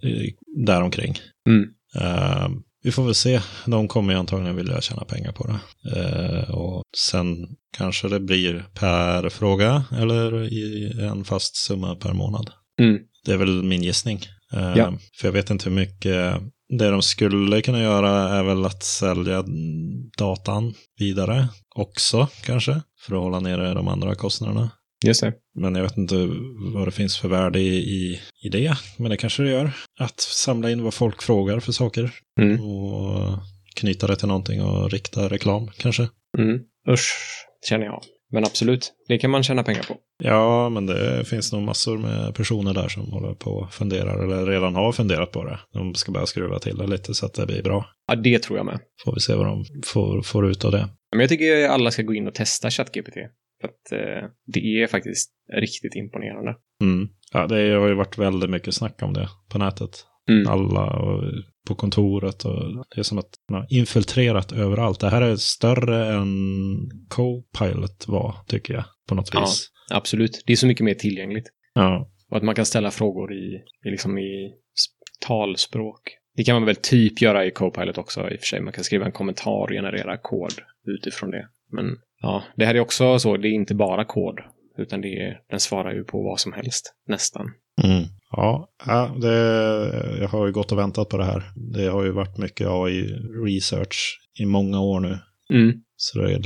däromkring. 0.66 1.16
Mm. 1.48 1.63
Uh, 2.01 2.60
vi 2.84 2.92
får 2.92 3.04
väl 3.04 3.16
se. 3.16 3.42
De 3.66 3.88
kommer 3.88 4.13
ju 4.13 4.19
antagligen 4.19 4.56
vilja 4.56 4.81
tjäna 4.81 5.06
pengar 5.06 5.31
på 5.31 5.48
det. 5.48 5.60
Uh, 6.00 6.51
och 6.51 6.84
sen 7.10 7.48
kanske 7.78 8.07
det 8.07 8.19
blir 8.19 8.66
per 8.74 9.30
fråga 9.30 9.84
eller 9.92 10.44
i 10.44 10.92
en 11.02 11.24
fast 11.24 11.56
summa 11.56 11.95
per 11.95 12.13
månad. 12.13 12.52
Mm. 12.81 13.00
Det 13.25 13.34
är 13.34 13.38
väl 13.38 13.63
min 13.63 13.84
gissning. 13.84 14.19
Uh, 14.54 14.74
ja. 14.78 14.94
För 15.19 15.28
jag 15.28 15.34
vet 15.34 15.50
inte 15.50 15.69
hur 15.69 15.75
mycket 15.75 16.42
det 16.69 16.89
de 16.89 17.01
skulle 17.01 17.62
kunna 17.62 17.81
göra 17.81 18.10
är 18.10 18.44
väl 18.44 18.66
att 18.66 18.83
sälja 18.83 19.44
datan 20.18 20.74
vidare 21.00 21.48
också 21.75 22.27
kanske. 22.45 22.81
För 23.00 23.16
att 23.16 23.21
hålla 23.21 23.39
nere 23.39 23.74
de 23.74 23.88
andra 23.88 24.16
kostnaderna. 24.16 24.69
Just 25.06 25.21
det. 25.21 25.33
Men 25.56 25.75
jag 25.75 25.83
vet 25.83 25.98
inte 25.98 26.30
vad 26.74 26.88
det 26.88 26.92
finns 26.92 27.18
för 27.18 27.27
värde 27.27 27.60
i, 27.60 27.77
i, 27.77 28.19
i 28.44 28.50
det. 28.50 28.77
Men 28.98 29.10
det 29.10 29.18
kanske 29.18 29.44
det 29.44 29.50
gör. 29.50 29.71
Att 30.00 30.19
samla 30.19 30.71
in 30.71 30.83
vad 30.83 30.94
folk 30.94 31.21
frågar 31.21 31.60
för 31.60 31.71
saker. 31.71 32.12
Mm. 32.42 32.62
Och 32.62 33.39
knyta 33.75 34.07
det 34.07 34.16
till 34.16 34.27
någonting 34.27 34.62
och 34.62 34.92
rikta 34.92 35.30
reklam 35.30 35.71
kanske. 35.78 36.09
Mm. 36.38 36.59
Usch, 36.90 37.16
känner 37.69 37.85
jag. 37.85 38.04
Men 38.31 38.44
absolut, 38.44 38.94
det 39.07 39.18
kan 39.18 39.31
man 39.31 39.44
tjäna 39.44 39.64
pengar 39.64 39.83
på. 39.83 39.98
Ja, 40.24 40.69
men 40.69 40.86
det 40.86 41.26
finns 41.26 41.54
nog 41.54 41.62
massor 41.62 41.98
med 41.98 42.36
personer 42.36 42.74
där 42.74 42.88
som 42.88 43.12
håller 43.12 43.33
på 43.33 43.52
och 43.52 43.74
funderar 43.74 44.24
eller 44.24 44.45
redan 44.45 44.76
har 44.76 44.92
funderat 44.92 45.31
på 45.31 45.44
det. 45.44 45.59
De 45.74 45.95
ska 45.95 46.12
bara 46.12 46.26
skruva 46.26 46.59
till 46.59 46.78
det 46.78 46.88
lite 46.88 47.14
så 47.14 47.26
att 47.26 47.33
det 47.33 47.45
blir 47.45 47.64
bra. 47.64 47.86
Ja, 48.07 48.16
det 48.16 48.40
tror 48.40 48.57
jag 48.57 48.66
med. 48.66 48.80
Får 49.06 49.14
vi 49.14 49.19
se 49.19 49.36
vad 49.36 49.45
de 49.45 49.66
får, 49.86 50.21
får 50.21 50.50
ut 50.50 50.66
av 50.66 50.71
det. 50.71 50.90
Men 51.12 51.19
jag 51.19 51.30
tycker 51.30 51.68
alla 51.68 51.92
ska 51.92 52.02
gå 52.02 52.14
in 52.14 52.28
och 52.28 52.36
testa 52.36 52.69
ChatGPT. 52.69 53.16
För 53.62 53.68
att 53.68 53.92
eh, 53.92 54.30
det 54.54 54.59
är 54.59 54.88
faktiskt 54.88 55.31
riktigt 55.54 55.95
imponerande. 55.95 56.56
Mm. 56.81 57.09
Ja, 57.33 57.48
det 57.48 57.56
har 57.56 57.88
ju 57.88 57.95
varit 57.95 58.18
väldigt 58.18 58.50
mycket 58.50 58.74
snack 58.74 59.02
om 59.02 59.14
det 59.14 59.30
på 59.52 59.57
nätet. 59.57 60.06
Mm. 60.30 60.48
Alla 60.48 60.86
och 60.86 61.24
på 61.69 61.76
kontoret 61.76 62.45
och 62.45 62.85
det 62.95 62.99
är 62.99 63.04
som 63.04 63.18
att 63.18 63.30
man 63.52 63.61
har 63.61 63.68
infiltrerat 63.69 64.52
överallt. 64.52 64.99
Det 64.99 65.09
här 65.09 65.21
är 65.21 65.35
större 65.35 66.14
än 66.14 66.28
Copilot 67.07 68.07
var, 68.07 68.35
tycker 68.47 68.73
jag, 68.73 68.83
på 69.07 69.16
något 69.16 69.30
ja, 69.33 69.40
vis. 69.42 69.69
Absolut, 69.92 70.44
det 70.45 70.54
är 70.54 70.57
så 70.57 70.68
mycket 70.68 70.85
mer 70.85 70.94
tillgängligt. 70.94 71.45
Ja. 71.73 72.11
Och 72.30 72.38
att 72.38 72.44
man 72.44 72.56
kan 72.56 72.66
ställa 72.66 72.92
frågor 72.92 73.33
i, 73.33 73.61
i, 73.85 73.92
liksom 73.92 74.18
i 74.18 74.54
talspråk. 75.28 76.02
Det 76.35 76.44
kan 76.44 76.56
man 76.56 76.66
väl 76.66 76.76
typ 76.76 77.21
göra 77.21 77.45
i 77.45 77.52
Copilot 77.52 77.97
också 77.97 78.21
i 78.31 78.35
och 78.35 78.40
för 78.40 78.47
sig. 78.47 78.61
Man 78.61 78.73
kan 78.73 78.83
skriva 78.83 79.06
en 79.06 79.11
kommentar 79.11 79.61
och 79.61 79.69
generera 79.69 80.18
kod 80.18 80.54
utifrån 80.88 81.31
det. 81.31 81.47
Men 81.71 81.85
ja, 82.21 82.44
det 82.56 82.66
här 82.66 82.76
är 82.76 82.80
också 82.80 83.19
så, 83.19 83.38
det 83.38 83.47
är 83.47 83.54
inte 83.54 83.76
bara 83.76 84.06
kod. 84.06 84.40
Utan 84.78 85.02
det 85.02 85.19
är, 85.19 85.42
den 85.49 85.59
svarar 85.59 85.94
ju 85.94 86.04
på 86.04 86.23
vad 86.23 86.40
som 86.40 86.54
helst, 86.54 86.95
nästan. 87.07 87.45
Mm. 87.83 88.04
Ja, 88.31 88.69
det, 89.21 89.36
jag 90.19 90.28
har 90.28 90.45
ju 90.45 90.52
gått 90.52 90.71
och 90.71 90.78
väntat 90.78 91.09
på 91.09 91.18
det 91.18 91.26
här. 91.26 91.44
Det 91.56 91.88
har 91.88 92.04
ju 92.04 92.12
varit 92.12 92.38
mycket 92.38 92.68
AI-research 92.68 94.19
i 94.40 94.45
många 94.45 94.80
år 94.80 95.00
nu. 95.00 95.19
Mm. 95.54 95.74
Så 95.95 96.19
det 96.19 96.33
är, 96.33 96.40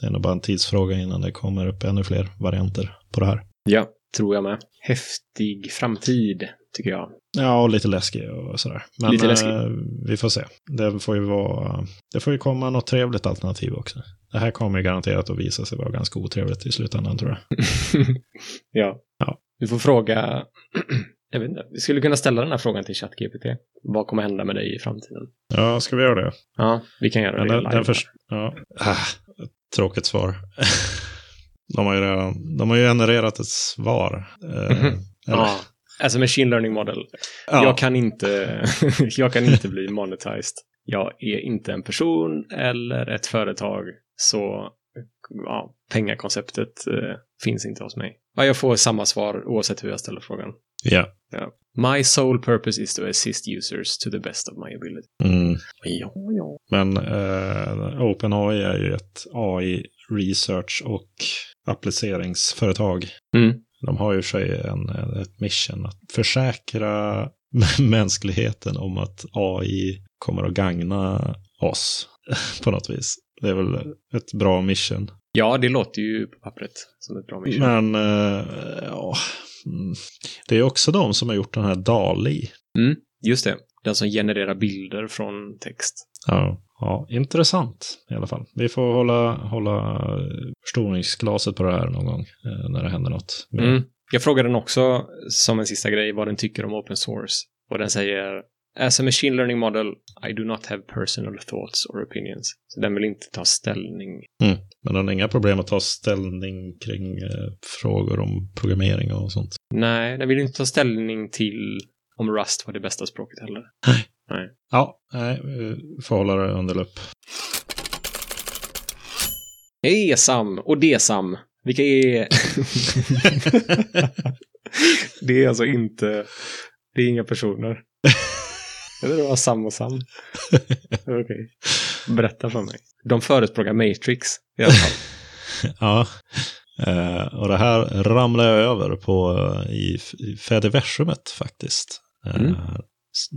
det 0.00 0.06
är 0.06 0.10
nog 0.10 0.22
bara 0.22 0.32
en 0.32 0.40
tidsfråga 0.40 0.96
innan 0.96 1.20
det 1.20 1.32
kommer 1.32 1.66
upp 1.66 1.84
ännu 1.84 2.04
fler 2.04 2.28
varianter 2.40 2.96
på 3.12 3.20
det 3.20 3.26
här. 3.26 3.40
Ja, 3.64 3.88
tror 4.16 4.34
jag 4.34 4.44
med. 4.44 4.58
Häftig 4.80 5.72
framtid, 5.72 6.48
tycker 6.76 6.90
jag. 6.90 7.10
Ja, 7.36 7.62
och 7.62 7.70
lite 7.70 7.88
läskig 7.88 8.30
och 8.30 8.60
sådär. 8.60 8.82
Men 9.02 9.10
lite 9.10 9.26
läskig. 9.26 9.48
Eh, 9.48 9.68
vi 10.06 10.16
får 10.16 10.28
se. 10.28 10.44
Det 10.78 11.00
får 11.00 11.16
ju 11.16 11.22
vara, 11.22 11.86
det 12.12 12.20
får 12.20 12.32
ju 12.32 12.38
komma 12.38 12.70
något 12.70 12.86
trevligt 12.86 13.26
alternativ 13.26 13.72
också. 13.74 13.98
Det 14.32 14.38
här 14.38 14.50
kommer 14.50 14.78
ju 14.78 14.84
garanterat 14.84 15.30
att 15.30 15.38
visa 15.38 15.64
sig 15.64 15.78
vara 15.78 15.90
ganska 15.90 16.18
otrevligt 16.18 16.66
i 16.66 16.72
slutändan 16.72 17.18
tror 17.18 17.30
jag. 17.30 17.60
ja. 18.72 18.96
ja. 19.18 19.38
Du 19.60 19.66
får 19.68 19.78
fråga 19.78 20.42
jag 21.30 21.40
vet 21.40 21.48
inte. 21.48 21.62
Vi 21.72 21.80
skulle 21.80 22.00
kunna 22.00 22.16
ställa 22.16 22.42
den 22.42 22.50
här 22.50 22.58
frågan 22.58 22.84
till 22.84 22.94
ChatGPT. 22.94 23.44
Vad 23.82 24.06
kommer 24.06 24.22
hända 24.22 24.44
med 24.44 24.54
dig 24.54 24.76
i 24.76 24.78
framtiden? 24.78 25.22
Ja, 25.54 25.80
ska 25.80 25.96
vi 25.96 26.02
göra 26.02 26.24
det? 26.24 26.32
Ja, 26.56 26.80
vi 27.00 27.10
kan 27.10 27.22
göra 27.22 27.38
Men 27.38 27.48
det 27.48 27.54
den, 27.54 27.64
den 27.64 27.84
först, 27.84 28.08
ja. 28.28 28.54
ah, 28.80 28.96
tråkigt 29.76 30.06
svar. 30.06 30.34
de, 31.76 31.86
har 31.86 31.94
ju 31.94 32.00
redan, 32.00 32.56
de 32.56 32.70
har 32.70 32.76
ju 32.76 32.82
genererat 32.82 33.40
ett 33.40 33.46
svar. 33.46 34.26
Eh, 34.44 34.84
eller- 34.86 34.96
Ja, 35.26 35.56
alltså 36.02 36.18
machine 36.18 36.50
learning 36.50 36.72
model. 36.72 37.04
ja. 37.50 37.64
Jag, 37.64 37.78
kan 37.78 37.96
inte, 37.96 38.60
jag 39.16 39.32
kan 39.32 39.44
inte 39.44 39.68
bli 39.68 39.88
monetized. 39.88 40.54
Jag 40.84 41.22
är 41.22 41.38
inte 41.40 41.72
en 41.72 41.82
person 41.82 42.44
eller 42.56 43.06
ett 43.10 43.26
företag. 43.26 43.84
Så 44.16 44.68
ja, 45.28 45.74
pengakonceptet 45.92 46.86
eh, 46.86 47.16
finns 47.44 47.66
inte 47.66 47.84
hos 47.84 47.96
mig. 47.96 48.16
Ja, 48.36 48.44
jag 48.44 48.56
får 48.56 48.76
samma 48.76 49.06
svar 49.06 49.44
oavsett 49.48 49.84
hur 49.84 49.88
jag 49.88 50.00
ställer 50.00 50.20
frågan. 50.20 50.52
ja. 51.30 51.56
My 51.76 52.04
sole 52.04 52.38
purpose 52.38 52.82
is 52.82 52.94
to 52.94 53.06
assist 53.08 53.48
users 53.48 53.98
to 53.98 54.10
the 54.10 54.18
best 54.18 54.48
of 54.48 54.54
my 54.56 54.74
ability. 54.74 55.08
Mm. 55.24 55.58
Ja, 55.84 56.12
ja. 56.14 56.56
Men 56.70 56.96
eh, 56.96 58.02
OpenAI 58.02 58.62
är 58.62 58.78
ju 58.78 58.94
ett 58.94 59.26
AI 59.32 59.86
research 60.10 60.82
och 60.86 61.10
appliceringsföretag. 61.66 63.06
Mm. 63.36 63.54
De 63.86 63.96
har 63.96 64.12
ju 64.12 64.22
sig 64.22 64.60
en, 64.60 64.88
ett 65.22 65.40
mission 65.40 65.86
att 65.86 65.98
försäkra 66.12 67.28
mänskligheten 67.78 68.76
om 68.76 68.98
att 68.98 69.24
AI 69.32 70.02
kommer 70.18 70.42
att 70.42 70.54
gagna 70.54 71.34
oss 71.60 72.08
på 72.64 72.70
något 72.70 72.90
vis. 72.90 73.16
Det 73.40 73.48
är 73.48 73.54
väl 73.54 73.94
ett 74.14 74.32
bra 74.32 74.60
mission. 74.60 75.10
Ja, 75.32 75.58
det 75.58 75.68
låter 75.68 76.02
ju 76.02 76.26
på 76.26 76.38
pappret 76.38 76.72
som 76.98 77.16
ett 77.16 77.26
bra 77.26 77.40
mission. 77.40 77.60
Men 77.60 77.94
eh, 77.94 78.46
ja, 78.82 79.14
mm. 79.66 79.94
det 80.48 80.56
är 80.56 80.62
också 80.62 80.92
de 80.92 81.14
som 81.14 81.28
har 81.28 81.36
gjort 81.36 81.54
den 81.54 81.64
här 81.64 81.74
DALI. 81.74 82.50
Mm, 82.78 82.96
just 83.26 83.44
det. 83.44 83.56
Den 83.84 83.94
som 83.94 84.08
genererar 84.08 84.54
bilder 84.54 85.06
från 85.06 85.58
text. 85.58 85.94
Ja, 86.26 86.62
ja, 86.80 87.06
intressant 87.10 87.98
i 88.10 88.14
alla 88.14 88.26
fall. 88.26 88.44
Vi 88.54 88.68
får 88.68 88.92
hålla, 88.92 89.32
hålla 89.32 90.00
förstoringsglaset 90.64 91.56
på 91.56 91.62
det 91.62 91.72
här 91.72 91.88
någon 91.88 92.06
gång 92.06 92.20
eh, 92.20 92.70
när 92.70 92.82
det 92.82 92.90
händer 92.90 93.10
något. 93.10 93.48
Mm. 93.58 93.82
Jag 94.12 94.22
frågade 94.22 94.48
den 94.48 94.56
också, 94.56 95.06
som 95.28 95.58
en 95.58 95.66
sista 95.66 95.90
grej, 95.90 96.12
vad 96.12 96.28
den 96.28 96.36
tycker 96.36 96.64
om 96.64 96.72
open 96.72 96.96
source. 96.96 97.34
Och 97.70 97.78
den 97.78 97.90
säger 97.90 98.42
As 98.78 99.00
a 99.00 99.02
machine 99.02 99.36
learning 99.36 99.58
model, 99.58 99.86
I 100.30 100.32
do 100.32 100.44
not 100.44 100.66
have 100.66 100.82
personal 100.86 101.38
thoughts 101.46 101.86
or 101.86 102.02
opinions. 102.02 102.52
Så 102.66 102.80
den 102.80 102.94
vill 102.94 103.04
inte 103.04 103.26
ta 103.32 103.44
ställning. 103.44 104.24
Men 104.84 104.94
den 104.94 105.06
har 105.06 105.12
inga 105.12 105.28
problem 105.28 105.60
att 105.60 105.66
ta 105.66 105.80
ställning 105.80 106.78
kring 106.78 107.18
eh, 107.18 107.52
frågor 107.82 108.20
om 108.20 108.52
programmering 108.60 109.12
och 109.12 109.32
sånt. 109.32 109.56
Nej, 109.74 110.18
den 110.18 110.28
vill 110.28 110.38
inte 110.38 110.52
ta 110.52 110.66
ställning 110.66 111.30
till 111.30 111.80
om 112.16 112.30
Rust 112.30 112.66
var 112.66 112.74
det 112.74 112.80
bästa 112.80 113.06
språket 113.06 113.40
heller. 113.40 113.62
Ja, 114.70 115.00
nej, 115.12 115.40
vi 115.44 115.76
får 116.02 116.16
hålla 116.16 116.36
det 116.36 116.52
under 116.52 116.74
lupp. 116.74 117.00
ESAM 119.86 120.58
och 120.58 120.78
DESAM. 120.78 121.36
Vilka 121.64 121.82
är... 121.82 122.28
det 125.26 125.44
är 125.44 125.48
alltså 125.48 125.64
inte... 125.64 126.26
Det 126.94 127.02
är 127.02 127.08
inga 127.08 127.24
personer. 127.24 127.82
Eller 129.02 129.16
det 129.16 129.22
var 129.22 129.36
Sam 129.36 129.66
och 129.66 129.72
Sam. 129.72 129.92
Okej. 131.00 131.50
Berätta 132.08 132.50
för 132.50 132.62
mig. 132.62 132.76
De 133.04 133.20
förespråkar 133.20 133.72
Matrix 133.72 134.28
i 134.58 134.62
alla 134.62 134.72
fall. 134.72 134.92
ja, 135.80 136.06
eh, 136.86 137.34
och 137.34 137.48
det 137.48 137.56
här 137.56 138.02
ramlar 138.02 138.44
jag 138.46 138.58
över 138.58 138.96
på 138.96 139.38
eh, 139.66 139.72
i, 139.72 139.98
i 140.18 140.36
Fediversumet 140.36 141.30
faktiskt. 141.30 142.00
Eh, 142.26 142.34
Mm. 142.40 142.54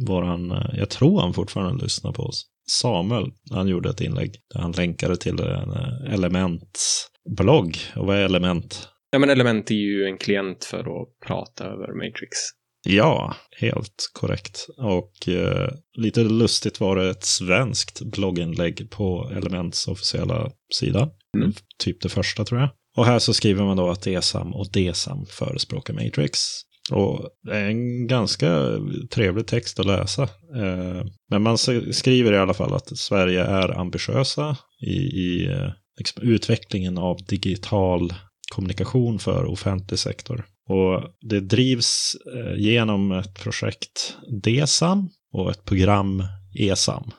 Våran, 0.08 0.51
eh, 0.51 0.70
jag 0.74 0.89
tror 0.89 1.22
han 1.22 1.34
fortfarande 1.34 1.84
lyssnar 1.84 2.12
på 2.12 2.24
oss. 2.24 2.46
Samuel, 2.70 3.32
han 3.51 3.67
gjorde 3.67 3.89
ett 3.89 4.01
inlägg 4.01 4.36
där 4.53 4.60
han 4.62 4.72
länkade 4.72 5.15
till 5.15 5.39
en 5.39 5.72
eh, 5.72 6.13
Element-blogg. 6.13 7.77
Och 7.96 8.05
vad 8.08 8.17
är 8.17 8.22
Element? 8.25 8.89
Ja, 9.12 9.20
men 9.20 9.29
Element 9.29 9.72
är 9.72 9.75
ju 9.75 10.05
en 10.05 10.17
klient 10.17 10.65
för 10.65 10.79
att 10.79 11.08
prata 11.27 11.63
över 11.65 11.88
Matrix. 11.93 12.29
Ja, 12.83 13.35
helt 13.59 14.11
korrekt. 14.13 14.67
Och 14.77 15.27
eh, 15.27 15.69
lite 15.97 16.23
lustigt 16.23 16.79
var 16.79 16.95
det 16.95 17.09
ett 17.09 17.23
svenskt 17.23 18.01
blogginlägg 18.01 18.91
på 18.91 19.31
Elements 19.35 19.87
officiella 19.87 20.51
sida. 20.73 21.09
Mm. 21.37 21.53
Typ 21.77 22.01
det 22.01 22.09
första 22.09 22.45
tror 22.45 22.59
jag. 22.59 22.69
Och 22.97 23.05
här 23.05 23.19
så 23.19 23.33
skriver 23.33 23.63
man 23.63 23.77
då 23.77 23.89
att 23.89 24.07
ESAM 24.07 24.53
och 24.53 24.71
DESAM 24.71 25.25
förespråkar 25.25 25.93
Matrix. 25.93 26.39
Och 26.91 27.29
det 27.43 27.57
är 27.57 27.65
en 27.65 28.07
ganska 28.07 28.69
trevlig 29.11 29.47
text 29.47 29.79
att 29.79 29.85
läsa. 29.85 30.23
Eh, 30.55 31.05
men 31.29 31.41
man 31.41 31.57
skriver 31.91 32.33
i 32.33 32.37
alla 32.37 32.53
fall 32.53 32.73
att 32.73 32.97
Sverige 32.97 33.43
är 33.43 33.79
ambitiösa 33.79 34.57
i, 34.81 34.95
i 34.99 35.45
eh, 35.51 35.69
liksom 35.97 36.23
utvecklingen 36.23 36.97
av 36.97 37.17
digital 37.27 38.13
kommunikation 38.53 39.19
för 39.19 39.45
offentlig 39.45 40.00
sektor. 40.00 40.45
Och 40.69 41.03
det 41.29 41.39
drivs 41.39 42.15
eh, 42.36 42.55
genom 42.60 43.12
ett 43.12 43.33
projekt 43.33 44.17
DESAM 44.43 45.10
och 45.33 45.51
ett 45.51 45.65
program 45.65 46.24
ESAM. 46.60 47.12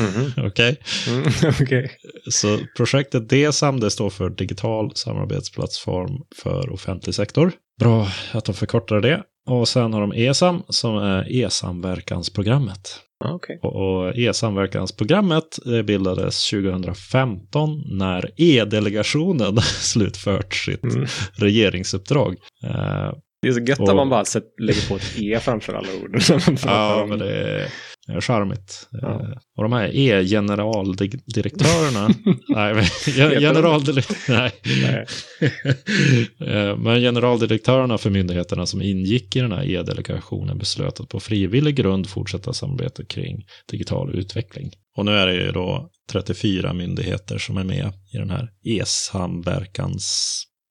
Mhm. 0.00 0.46
Okej? 0.46 0.76
Mm, 1.08 1.24
Okej. 1.60 1.90
Så 2.30 2.58
projektet 2.76 3.28
DESAM 3.28 3.80
det 3.80 3.90
står 3.90 4.10
för 4.10 4.30
Digital 4.30 4.96
samarbetsplattform 4.96 6.22
för 6.42 6.72
offentlig 6.72 7.14
sektor. 7.14 7.52
Bra 7.80 8.08
att 8.32 8.44
de 8.44 8.54
förkortar 8.54 9.00
det. 9.00 9.22
Och 9.46 9.68
sen 9.68 9.92
har 9.92 10.00
de 10.00 10.12
ESAM 10.12 10.62
som 10.68 10.96
är 10.96 11.32
e-samverkansprogrammet. 11.32 13.00
Okej. 13.24 13.58
Och, 13.62 14.18
e-samverkansprogrammet 14.18 15.58
det 15.64 15.82
bildades 15.82 16.50
2015 16.50 17.82
när 17.86 18.30
E-delegationen 18.36 19.56
slutfört 19.60 20.54
sitt 20.54 20.84
Mm. 20.84 21.06
regeringsuppdrag. 21.34 22.36
Det 23.42 23.48
är 23.48 23.52
så 23.52 23.60
gött 23.60 23.80
Och- 23.80 23.88
att 23.88 23.96
man 23.96 24.08
bara 24.08 24.24
sätt, 24.24 24.44
lägger 24.60 24.88
på 24.88 24.96
ett 24.96 25.14
E 25.18 25.38
framför 25.42 25.74
alla 25.74 25.88
ord. 26.02 26.18
ja, 26.64 27.06
men 27.08 27.18
det 27.18 27.68
är, 28.08 28.20
charmigt. 28.20 28.88
Ja. 28.90 29.20
Eh, 29.22 29.28
Och 29.56 29.62
de 29.62 29.72
här 29.72 29.90
E-generaldirektörerna, 29.96 32.08
nej, 32.48 32.74
generaldirektörerna, 33.40 34.12
nej. 34.28 34.52
Nej. 34.82 35.06
Eh, 36.48 36.76
Men 36.76 37.00
generaldirektörerna 37.00 37.98
för 37.98 38.10
myndigheterna 38.10 38.66
som 38.66 38.82
ingick 38.82 39.36
i 39.36 39.40
den 39.40 39.52
här 39.52 39.64
E-delegationen 39.70 40.58
beslöt 40.58 41.00
att 41.00 41.08
på 41.08 41.20
frivillig 41.20 41.76
grund 41.76 42.08
fortsätta 42.08 42.52
samarbetet 42.52 43.08
kring 43.08 43.44
digital 43.70 44.14
utveckling. 44.18 44.70
Och 44.96 45.04
nu 45.04 45.12
är 45.12 45.26
det 45.26 45.34
ju 45.34 45.52
då 45.52 45.90
34 46.12 46.72
myndigheter 46.72 47.38
som 47.38 47.56
är 47.56 47.64
med 47.64 47.92
i 48.14 48.18
den 48.18 48.30
här 48.30 48.48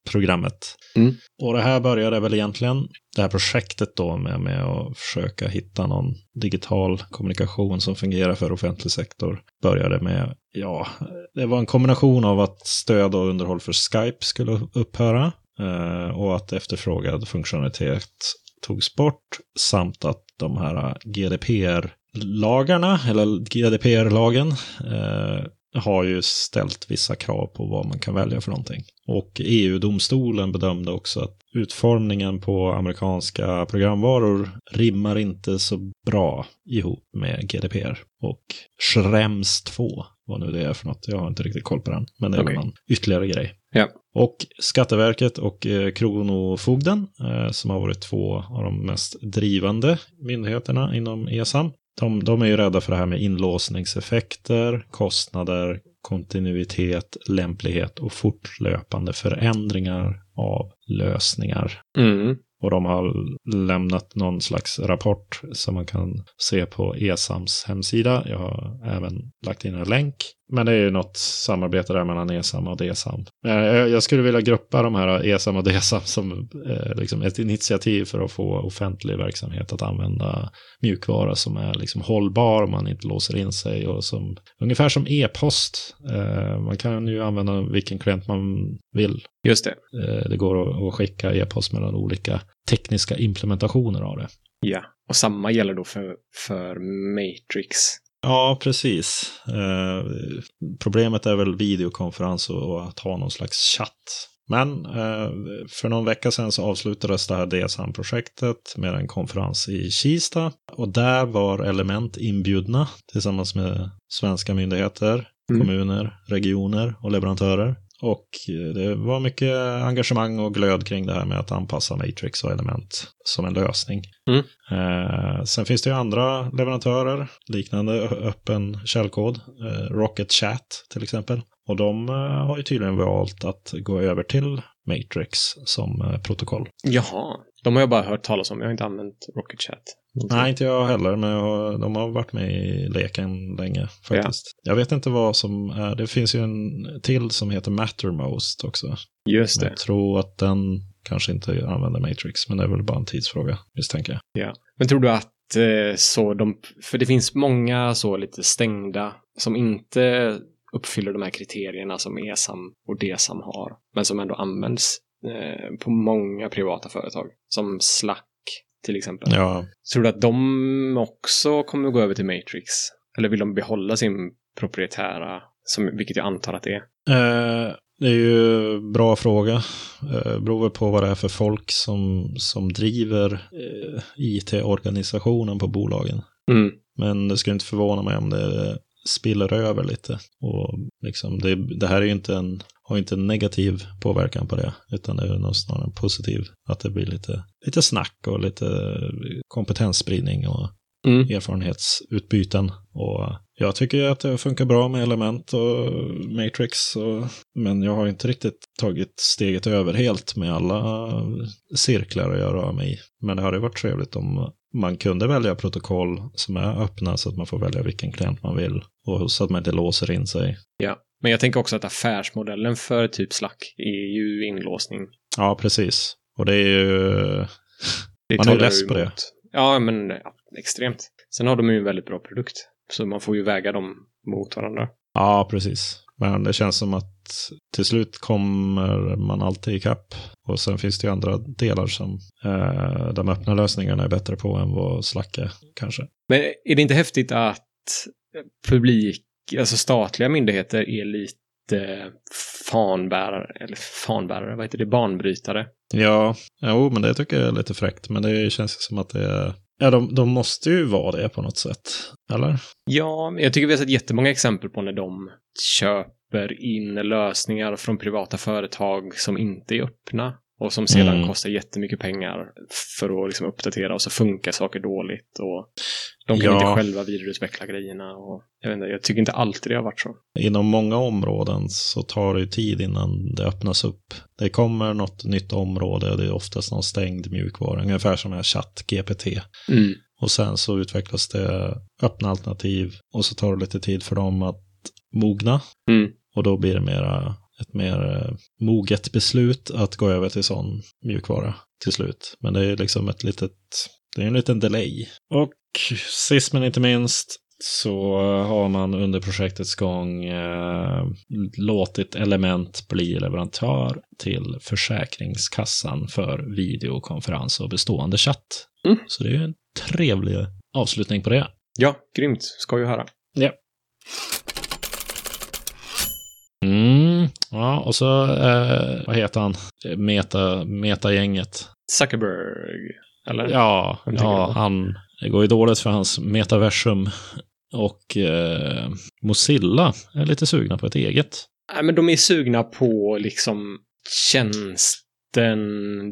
e-samverkansprogrammet. 0.02 0.74
Mm. 0.94 1.14
Och 1.42 1.52
det 1.52 1.62
här 1.62 1.80
började 1.80 2.20
väl 2.20 2.34
egentligen, 2.34 2.88
det 3.16 3.22
här 3.22 3.28
projektet 3.28 3.96
då 3.96 4.16
med, 4.16 4.40
med 4.40 4.64
att 4.64 4.98
försöka 4.98 5.48
hitta 5.48 5.86
någon 5.86 6.14
digital 6.34 6.98
kommunikation 7.10 7.80
som 7.80 7.96
fungerar 7.96 8.34
för 8.34 8.52
offentlig 8.52 8.92
sektor, 8.92 9.40
började 9.62 10.00
med, 10.00 10.36
ja, 10.52 10.86
det 11.34 11.46
var 11.46 11.58
en 11.58 11.66
kombination 11.66 12.24
av 12.24 12.40
att 12.40 12.66
stöd 12.66 13.14
och 13.14 13.28
underhåll 13.28 13.60
för 13.60 13.72
Skype 13.72 14.24
skulle 14.24 14.60
upphöra 14.74 15.32
eh, 15.58 16.18
och 16.18 16.36
att 16.36 16.52
efterfrågad 16.52 17.28
funktionalitet 17.28 18.08
togs 18.66 18.94
bort 18.94 19.38
samt 19.58 20.04
att 20.04 20.22
de 20.38 20.56
här 20.56 20.96
GDPR-lagarna, 21.04 23.00
eller 23.08 23.26
GDPR-lagen, 23.44 24.48
eh, 24.80 25.44
har 25.74 26.04
ju 26.04 26.22
ställt 26.22 26.90
vissa 26.90 27.16
krav 27.16 27.46
på 27.46 27.66
vad 27.66 27.86
man 27.86 27.98
kan 27.98 28.14
välja 28.14 28.40
för 28.40 28.50
någonting. 28.50 28.82
Och 29.06 29.40
EU-domstolen 29.44 30.52
bedömde 30.52 30.92
också 30.92 31.20
att 31.20 31.36
utformningen 31.54 32.40
på 32.40 32.72
amerikanska 32.72 33.66
programvaror 33.66 34.50
rimmar 34.72 35.18
inte 35.18 35.58
så 35.58 35.92
bra 36.06 36.46
ihop 36.64 37.04
med 37.12 37.48
GDPR. 37.50 37.98
Och 38.22 38.42
Schrems 38.92 39.62
2, 39.62 40.04
vad 40.26 40.40
nu 40.40 40.50
det 40.50 40.64
är 40.64 40.72
för 40.72 40.86
något, 40.86 41.08
jag 41.08 41.18
har 41.18 41.28
inte 41.28 41.42
riktigt 41.42 41.64
koll 41.64 41.80
på 41.80 41.90
den, 41.90 42.06
men 42.18 42.30
det 42.30 42.38
är 42.38 42.44
väl 42.44 42.56
en 42.56 42.72
ytterligare 42.90 43.26
grej. 43.26 43.54
Ja. 43.74 43.88
Och 44.14 44.36
Skatteverket 44.58 45.38
och 45.38 45.66
eh, 45.66 45.92
Kronofogden, 45.92 47.06
eh, 47.20 47.50
som 47.50 47.70
har 47.70 47.80
varit 47.80 48.00
två 48.00 48.36
av 48.36 48.64
de 48.64 48.86
mest 48.86 49.20
drivande 49.22 49.98
myndigheterna 50.26 50.96
inom 50.96 51.28
ESAM, 51.28 51.70
de, 52.00 52.24
de 52.24 52.42
är 52.42 52.46
ju 52.46 52.56
rädda 52.56 52.80
för 52.80 52.92
det 52.92 52.98
här 52.98 53.06
med 53.06 53.22
inlåsningseffekter, 53.22 54.86
kostnader, 54.90 55.80
kontinuitet, 56.02 57.16
lämplighet 57.28 57.98
och 57.98 58.12
fortlöpande 58.12 59.12
förändringar 59.12 60.22
av 60.36 60.70
lösningar. 60.86 61.80
Mm. 61.98 62.36
Och 62.62 62.70
de 62.70 62.84
har 62.84 63.14
lämnat 63.66 64.14
någon 64.14 64.40
slags 64.40 64.78
rapport 64.78 65.40
som 65.52 65.74
man 65.74 65.86
kan 65.86 66.24
se 66.36 66.66
på 66.66 66.94
ESAMs 66.94 67.64
hemsida. 67.68 68.22
Jag 68.26 68.38
har 68.38 68.80
även 68.84 69.12
lagt 69.46 69.64
in 69.64 69.74
en 69.74 69.88
länk. 69.88 70.14
Men 70.52 70.66
det 70.66 70.72
är 70.72 70.76
ju 70.76 70.90
något 70.90 71.16
samarbete 71.16 71.92
där 71.92 72.04
mellan 72.04 72.30
ESAM 72.30 72.68
och 72.68 72.76
DSAM. 72.76 73.24
Eh, 73.46 73.54
jag 73.64 74.02
skulle 74.02 74.22
vilja 74.22 74.40
gruppa 74.40 74.82
de 74.82 74.94
här 74.94 75.26
ESAM 75.26 75.56
och 75.56 75.64
DSAM 75.64 76.00
som 76.00 76.48
eh, 76.66 76.94
liksom 76.96 77.22
ett 77.22 77.38
initiativ 77.38 78.04
för 78.04 78.20
att 78.20 78.32
få 78.32 78.58
offentlig 78.58 79.18
verksamhet 79.18 79.72
att 79.72 79.82
använda 79.82 80.50
mjukvara 80.80 81.34
som 81.34 81.56
är 81.56 81.74
liksom 81.74 82.02
hållbar, 82.02 82.66
man 82.66 82.88
inte 82.88 83.06
låser 83.06 83.36
in 83.36 83.52
sig 83.52 83.86
och 83.86 84.04
som 84.04 84.36
ungefär 84.60 84.88
som 84.88 85.06
e-post. 85.08 85.96
Eh, 86.10 86.60
man 86.60 86.76
kan 86.76 87.06
ju 87.06 87.22
använda 87.22 87.62
vilken 87.62 87.98
klient 87.98 88.28
man 88.28 88.38
vill. 88.92 89.24
Just 89.46 89.64
det. 89.64 89.74
Det 90.28 90.36
går 90.36 90.88
att 90.88 90.94
skicka 90.94 91.34
e-post 91.34 91.72
mellan 91.72 91.94
olika 91.94 92.40
tekniska 92.70 93.16
implementationer 93.16 94.02
av 94.02 94.16
det. 94.16 94.28
Ja, 94.60 94.82
och 95.08 95.16
samma 95.16 95.50
gäller 95.50 95.74
då 95.74 95.84
för, 95.84 96.16
för 96.46 96.76
Matrix. 97.14 97.76
Ja, 98.22 98.58
precis. 98.62 99.32
Eh, 99.48 100.10
problemet 100.80 101.26
är 101.26 101.36
väl 101.36 101.56
videokonferens 101.56 102.50
och, 102.50 102.84
att 102.84 102.98
ha 102.98 103.16
någon 103.16 103.30
slags 103.30 103.76
chatt. 103.78 104.28
Men 104.48 104.86
eh, 104.86 105.30
för 105.68 105.88
någon 105.88 106.04
vecka 106.04 106.30
sedan 106.30 106.52
så 106.52 106.64
avslutades 106.64 107.26
det 107.26 107.34
här 107.34 107.46
DSM-projektet 107.46 108.74
med 108.76 108.94
en 108.94 109.06
konferens 109.06 109.68
i 109.68 109.90
Kista. 109.90 110.52
Och 110.72 110.88
där 110.88 111.26
var 111.26 111.58
Element 111.58 112.16
inbjudna 112.16 112.88
tillsammans 113.12 113.54
med 113.54 113.90
svenska 114.08 114.54
myndigheter, 114.54 115.28
mm. 115.50 115.60
kommuner, 115.60 116.16
regioner 116.26 116.94
och 117.02 117.10
leverantörer. 117.10 117.76
Och 118.02 118.28
eh, 118.48 118.74
det 118.74 118.94
var 118.94 119.20
mycket 119.20 119.54
engagemang 119.82 120.38
och 120.38 120.54
glöd 120.54 120.86
kring 120.86 121.06
det 121.06 121.12
här 121.12 121.24
med 121.24 121.38
att 121.38 121.52
anpassa 121.52 121.96
Matrix 121.96 122.44
och 122.44 122.50
element 122.50 123.06
som 123.24 123.44
en 123.44 123.54
lösning. 123.54 124.02
Mm. 124.30 124.44
Eh, 124.70 125.44
sen 125.44 125.64
finns 125.64 125.82
det 125.82 125.90
ju 125.90 125.96
andra 125.96 126.50
leverantörer, 126.50 127.28
liknande 127.46 127.92
öppen 128.08 128.78
källkod, 128.84 129.36
eh, 129.36 129.94
Rocket 129.94 130.32
Chat 130.32 130.86
till 130.90 131.02
exempel. 131.02 131.40
Och 131.68 131.76
de 131.76 132.08
eh, 132.08 132.14
har 132.46 132.56
ju 132.56 132.62
tydligen 132.62 132.96
valt 132.96 133.44
att 133.44 133.74
gå 133.82 134.00
över 134.00 134.22
till 134.22 134.62
Matrix 134.86 135.38
som 135.64 136.00
eh, 136.00 136.20
protokoll. 136.20 136.68
Jaha, 136.84 137.36
de 137.64 137.74
har 137.74 137.82
jag 137.82 137.90
bara 137.90 138.02
hört 138.02 138.22
talas 138.22 138.50
om. 138.50 138.58
Jag 138.58 138.66
har 138.66 138.72
inte 138.72 138.84
använt 138.84 139.26
Rocket 139.36 139.62
Chat. 139.62 139.82
Nej, 140.30 140.50
inte 140.50 140.64
jag 140.64 140.86
heller, 140.86 141.16
men 141.16 141.30
jag, 141.30 141.80
de 141.80 141.96
har 141.96 142.08
varit 142.08 142.32
med 142.32 142.52
i 142.52 142.88
leken 142.88 143.56
länge 143.56 143.88
faktiskt. 144.08 144.56
Ja. 144.62 144.70
Jag 144.70 144.76
vet 144.76 144.92
inte 144.92 145.10
vad 145.10 145.36
som 145.36 145.70
är, 145.70 145.94
det 145.94 146.06
finns 146.06 146.34
ju 146.34 146.40
en 146.40 146.86
till 147.02 147.30
som 147.30 147.50
heter 147.50 147.70
Mattermost 147.70 148.64
också. 148.64 148.96
Just 149.30 149.60
det. 149.60 149.68
Jag 149.68 149.76
tror 149.76 150.20
att 150.20 150.38
den 150.38 150.58
kanske 151.02 151.32
inte 151.32 151.66
använder 151.68 152.00
Matrix, 152.00 152.48
men 152.48 152.58
det 152.58 152.64
är 152.64 152.68
väl 152.68 152.82
bara 152.82 152.98
en 152.98 153.04
tidsfråga, 153.04 153.58
misstänker 153.74 154.12
jag. 154.12 154.46
Ja, 154.46 154.54
men 154.78 154.88
tror 154.88 155.00
du 155.00 155.10
att 155.10 155.56
eh, 155.56 155.96
så 155.96 156.34
de, 156.34 156.58
för 156.82 156.98
det 156.98 157.06
finns 157.06 157.34
många 157.34 157.94
så 157.94 158.16
lite 158.16 158.42
stängda 158.42 159.14
som 159.38 159.56
inte 159.56 160.38
uppfyller 160.72 161.12
de 161.12 161.22
här 161.22 161.30
kriterierna 161.30 161.98
som 161.98 162.18
ESAM 162.18 162.72
och 162.88 162.98
DESAM 162.98 163.40
har, 163.40 163.72
men 163.94 164.04
som 164.04 164.20
ändå 164.20 164.34
används 164.34 164.98
eh, 165.26 165.76
på 165.76 165.90
många 165.90 166.48
privata 166.48 166.88
företag, 166.88 167.26
som 167.48 167.78
Slack 167.80 168.24
till 168.82 168.96
exempel. 168.96 169.32
Ja. 169.32 169.64
Tror 169.92 170.02
du 170.02 170.08
att 170.08 170.20
de 170.20 170.96
också 170.96 171.62
kommer 171.62 171.90
gå 171.90 172.00
över 172.00 172.14
till 172.14 172.24
Matrix? 172.24 172.72
Eller 173.18 173.28
vill 173.28 173.40
de 173.40 173.54
behålla 173.54 173.96
sin 173.96 174.14
proprietära, 174.58 175.42
som, 175.64 175.96
vilket 175.96 176.16
jag 176.16 176.26
antar 176.26 176.54
att 176.54 176.62
det 176.62 176.74
är? 176.74 176.82
Eh, 177.10 177.74
det 177.98 178.06
är 178.08 178.14
ju 178.14 178.80
bra 178.92 179.16
fråga. 179.16 179.54
Eh, 180.02 180.40
beror 180.40 180.70
på 180.70 180.90
vad 180.90 181.02
det 181.02 181.08
är 181.08 181.14
för 181.14 181.28
folk 181.28 181.70
som, 181.70 182.34
som 182.36 182.72
driver 182.72 183.32
eh, 183.32 184.02
IT-organisationen 184.16 185.58
på 185.58 185.66
bolagen. 185.66 186.22
Mm. 186.50 186.72
Men 186.98 187.28
det 187.28 187.36
skulle 187.36 187.54
inte 187.54 187.64
förvåna 187.64 188.02
mig 188.02 188.16
om 188.16 188.30
det 188.30 188.78
spiller 189.08 189.52
över 189.52 189.84
lite. 189.84 190.18
Och 190.40 190.78
liksom 191.02 191.38
det, 191.38 191.78
det 191.78 191.86
här 191.86 192.02
är 192.02 192.06
ju 192.06 192.12
inte 192.12 192.36
en, 192.36 192.62
har 192.82 192.98
inte 192.98 193.14
en 193.14 193.26
negativ 193.26 193.82
påverkan 194.00 194.46
på 194.46 194.56
det, 194.56 194.74
utan 194.92 195.16
det 195.16 195.22
är 195.22 195.52
snarare 195.52 195.84
en 195.84 195.92
positiv. 195.92 196.44
Att 196.68 196.80
det 196.80 196.90
blir 196.90 197.06
lite, 197.06 197.44
lite 197.66 197.82
snack 197.82 198.16
och 198.26 198.40
lite 198.40 198.98
kompetensspridning 199.48 200.48
och 200.48 200.70
mm. 201.06 201.20
erfarenhetsutbyten. 201.20 202.70
Och 202.94 203.28
jag 203.54 203.74
tycker 203.74 204.04
att 204.04 204.20
det 204.20 204.38
funkar 204.38 204.64
bra 204.64 204.88
med 204.88 205.02
element 205.02 205.52
och 205.52 205.90
matrix. 206.30 206.96
Och, 206.96 207.24
men 207.54 207.82
jag 207.82 207.94
har 207.94 208.08
inte 208.08 208.28
riktigt 208.28 208.64
tagit 208.80 209.14
steget 209.20 209.66
över 209.66 209.94
helt 209.94 210.36
med 210.36 210.54
alla 210.54 211.10
cirklar 211.76 212.34
jag 212.34 212.54
rör 212.54 212.72
mig 212.72 212.92
i. 212.92 212.98
Men 213.26 213.36
det 213.36 213.42
hade 213.42 213.58
varit 213.58 213.76
trevligt 213.76 214.16
om 214.16 214.52
man 214.72 214.96
kunde 214.96 215.26
välja 215.26 215.54
protokoll 215.54 216.22
som 216.34 216.56
är 216.56 216.82
öppna 216.82 217.16
så 217.16 217.28
att 217.28 217.36
man 217.36 217.46
får 217.46 217.58
välja 217.58 217.82
vilken 217.82 218.12
klient 218.12 218.42
man 218.42 218.56
vill. 218.56 218.82
Och 219.06 219.32
så 219.32 219.44
att 219.44 219.50
man 219.50 219.58
inte 219.58 219.72
låser 219.72 220.10
in 220.10 220.26
sig. 220.26 220.58
Ja, 220.76 220.98
men 221.22 221.30
jag 221.30 221.40
tänker 221.40 221.60
också 221.60 221.76
att 221.76 221.84
affärsmodellen 221.84 222.76
för 222.76 223.08
typ 223.08 223.32
Slack 223.32 223.74
är 223.76 224.16
ju 224.16 224.46
inlåsning. 224.48 225.00
Ja, 225.36 225.58
precis. 225.60 226.16
Och 226.38 226.46
det 226.46 226.54
är 226.54 226.68
ju... 226.68 227.46
Det 228.28 228.38
man 228.38 228.48
är 228.48 228.60
less 228.60 228.86
på 228.86 228.94
det. 228.94 229.12
Ja, 229.52 229.78
men 229.78 230.08
ja, 230.08 230.34
extremt. 230.58 231.10
Sen 231.30 231.46
har 231.46 231.56
de 231.56 231.70
ju 231.70 231.78
en 231.78 231.84
väldigt 231.84 232.06
bra 232.06 232.18
produkt. 232.18 232.68
Så 232.92 233.06
man 233.06 233.20
får 233.20 233.36
ju 233.36 233.42
väga 233.42 233.72
dem 233.72 233.96
mot 234.26 234.56
varandra. 234.56 234.88
Ja, 235.14 235.48
precis. 235.50 236.01
Men 236.20 236.44
det 236.44 236.52
känns 236.52 236.76
som 236.76 236.94
att 236.94 237.12
till 237.74 237.84
slut 237.84 238.18
kommer 238.18 239.16
man 239.16 239.42
alltid 239.42 239.74
ikapp. 239.74 240.14
Och 240.48 240.60
sen 240.60 240.78
finns 240.78 240.98
det 240.98 241.06
ju 241.06 241.12
andra 241.12 241.38
delar 241.38 241.86
som 241.86 242.18
eh, 242.44 243.12
de 243.12 243.28
öppna 243.28 243.54
lösningarna 243.54 244.04
är 244.04 244.08
bättre 244.08 244.36
på 244.36 244.56
än 244.56 244.70
vad 244.70 245.04
Slack 245.04 245.38
är, 245.38 245.52
kanske. 245.74 246.02
Men 246.28 246.40
är 246.64 246.76
det 246.76 246.82
inte 246.82 246.94
häftigt 246.94 247.32
att 247.32 247.66
publik, 248.68 249.24
alltså 249.58 249.76
statliga 249.76 250.28
myndigheter 250.28 250.88
är 250.88 251.04
lite 251.04 252.12
fanbärare, 252.70 253.64
eller 253.64 253.76
fanbärare, 254.06 254.56
vad 254.56 254.64
heter 254.64 254.78
det, 254.78 254.86
banbrytare? 254.86 255.66
Ja, 255.94 256.36
jo, 256.62 256.90
men 256.90 257.02
det 257.02 257.14
tycker 257.14 257.40
jag 257.40 257.48
är 257.48 257.52
lite 257.52 257.74
fräckt. 257.74 258.08
Men 258.08 258.22
det 258.22 258.52
känns 258.52 258.84
som 258.84 258.98
att 258.98 259.08
det 259.08 259.24
är 259.24 259.54
Ja, 259.82 259.90
de, 259.90 260.14
de 260.14 260.28
måste 260.28 260.70
ju 260.70 260.84
vara 260.84 261.16
det 261.16 261.28
på 261.28 261.42
något 261.42 261.56
sätt, 261.56 261.90
eller? 262.32 262.60
Ja, 262.84 263.34
jag 263.38 263.52
tycker 263.52 263.66
vi 263.66 263.72
har 263.72 263.78
sett 263.78 263.90
jättemånga 263.90 264.30
exempel 264.30 264.70
på 264.70 264.82
när 264.82 264.92
de 264.92 265.30
köper 265.78 266.62
in 266.64 266.94
lösningar 266.94 267.76
från 267.76 267.98
privata 267.98 268.36
företag 268.36 269.14
som 269.14 269.38
inte 269.38 269.74
är 269.74 269.82
öppna 269.82 270.34
och 270.62 270.72
som 270.72 270.86
sedan 270.86 271.16
mm. 271.16 271.28
kostar 271.28 271.50
jättemycket 271.50 271.98
pengar 271.98 272.46
för 272.98 273.24
att 273.24 273.28
liksom 273.28 273.46
uppdatera 273.46 273.94
och 273.94 274.02
så 274.02 274.10
funkar 274.10 274.52
saker 274.52 274.80
dåligt 274.80 275.38
och 275.38 275.68
de 276.26 276.40
kan 276.40 276.52
ja. 276.52 276.54
inte 276.54 276.82
själva 276.82 277.04
vidareutveckla 277.04 277.66
grejerna. 277.66 278.12
Och 278.12 278.42
jag, 278.60 278.72
inte, 278.72 278.86
jag 278.86 279.02
tycker 279.02 279.18
inte 279.20 279.32
alltid 279.32 279.72
det 279.72 279.76
har 279.76 279.82
varit 279.82 280.00
så. 280.00 280.16
Inom 280.38 280.66
många 280.66 280.96
områden 280.96 281.68
så 281.68 282.02
tar 282.02 282.34
det 282.34 282.46
tid 282.46 282.80
innan 282.80 283.34
det 283.34 283.44
öppnas 283.44 283.84
upp. 283.84 284.14
Det 284.38 284.48
kommer 284.48 284.94
något 284.94 285.24
nytt 285.24 285.52
område 285.52 286.10
och 286.10 286.16
det 286.16 286.24
är 286.24 286.32
oftast 286.32 286.72
någon 286.72 286.82
stängd 286.82 287.30
mjukvara, 287.30 287.82
ungefär 287.82 288.16
som 288.16 288.32
är 288.32 288.42
ChatGPT. 288.42 289.26
Mm. 289.68 289.94
Och 290.20 290.30
sen 290.30 290.56
så 290.56 290.78
utvecklas 290.78 291.28
det 291.28 291.76
öppna 292.02 292.30
alternativ 292.30 292.94
och 293.14 293.24
så 293.24 293.34
tar 293.34 293.56
det 293.56 293.60
lite 293.60 293.80
tid 293.80 294.02
för 294.02 294.16
dem 294.16 294.42
att 294.42 294.60
mogna. 295.14 295.60
Mm. 295.88 296.10
Och 296.36 296.42
då 296.42 296.56
blir 296.56 296.74
det 296.74 296.80
mera 296.80 297.34
ett 297.62 297.74
mer 297.74 298.16
eh, 298.16 298.34
moget 298.60 299.12
beslut 299.12 299.70
att 299.70 299.96
gå 299.96 300.10
över 300.10 300.28
till 300.28 300.44
sån 300.44 300.82
mjukvara 301.04 301.54
till 301.82 301.92
slut. 301.92 302.36
Men 302.40 302.52
det 302.52 302.66
är 302.66 302.76
liksom 302.76 303.08
ett 303.08 303.24
litet, 303.24 303.52
det 304.16 304.22
är 304.22 304.26
en 304.26 304.32
liten 304.32 304.60
delay. 304.60 305.06
Och 305.34 305.52
sist 306.28 306.52
men 306.52 306.64
inte 306.64 306.80
minst 306.80 307.38
så 307.64 308.16
har 308.22 308.68
man 308.68 308.94
under 308.94 309.20
projektets 309.20 309.74
gång 309.74 310.24
eh, 310.24 311.06
låtit 311.58 312.14
Element 312.14 312.88
bli 312.88 313.14
leverantör 313.14 314.02
till 314.18 314.56
Försäkringskassan 314.60 316.08
för 316.08 316.56
videokonferens 316.56 317.60
och 317.60 317.68
bestående 317.68 318.18
chatt. 318.18 318.66
Mm. 318.86 318.98
Så 319.06 319.24
det 319.24 319.30
är 319.30 319.44
en 319.44 319.54
trevlig 319.88 320.36
avslutning 320.76 321.22
på 321.22 321.30
det. 321.30 321.48
Ja, 321.78 321.96
grymt. 322.16 322.42
Ska 322.42 322.78
ju 322.78 322.84
höra. 322.84 323.06
Ja. 323.34 323.52
Mm, 326.62 327.28
ja, 327.50 327.80
och 327.80 327.94
så, 327.94 328.24
eh, 328.24 329.06
vad 329.06 329.16
heter 329.16 329.40
han? 329.40 329.54
Meta, 329.96 330.64
Meta-gänget. 330.64 331.68
Zuckerberg, 331.92 332.90
eller? 333.30 333.48
Ja, 333.48 333.98
ja 334.06 334.52
han, 334.54 334.94
det 335.20 335.28
går 335.28 335.42
ju 335.42 335.48
dåligt 335.48 335.78
för 335.78 335.90
hans 335.90 336.18
metaversum. 336.18 337.08
Och 337.74 338.16
eh, 338.16 338.90
Mozilla 339.22 339.92
är 340.14 340.26
lite 340.26 340.46
sugna 340.46 340.78
på 340.78 340.86
ett 340.86 340.94
eget. 340.94 341.44
Nej, 341.74 341.82
men 341.82 341.94
de 341.94 342.08
är 342.08 342.16
sugna 342.16 342.62
på 342.62 343.18
liksom 343.20 343.78
tjänsten 344.30 345.58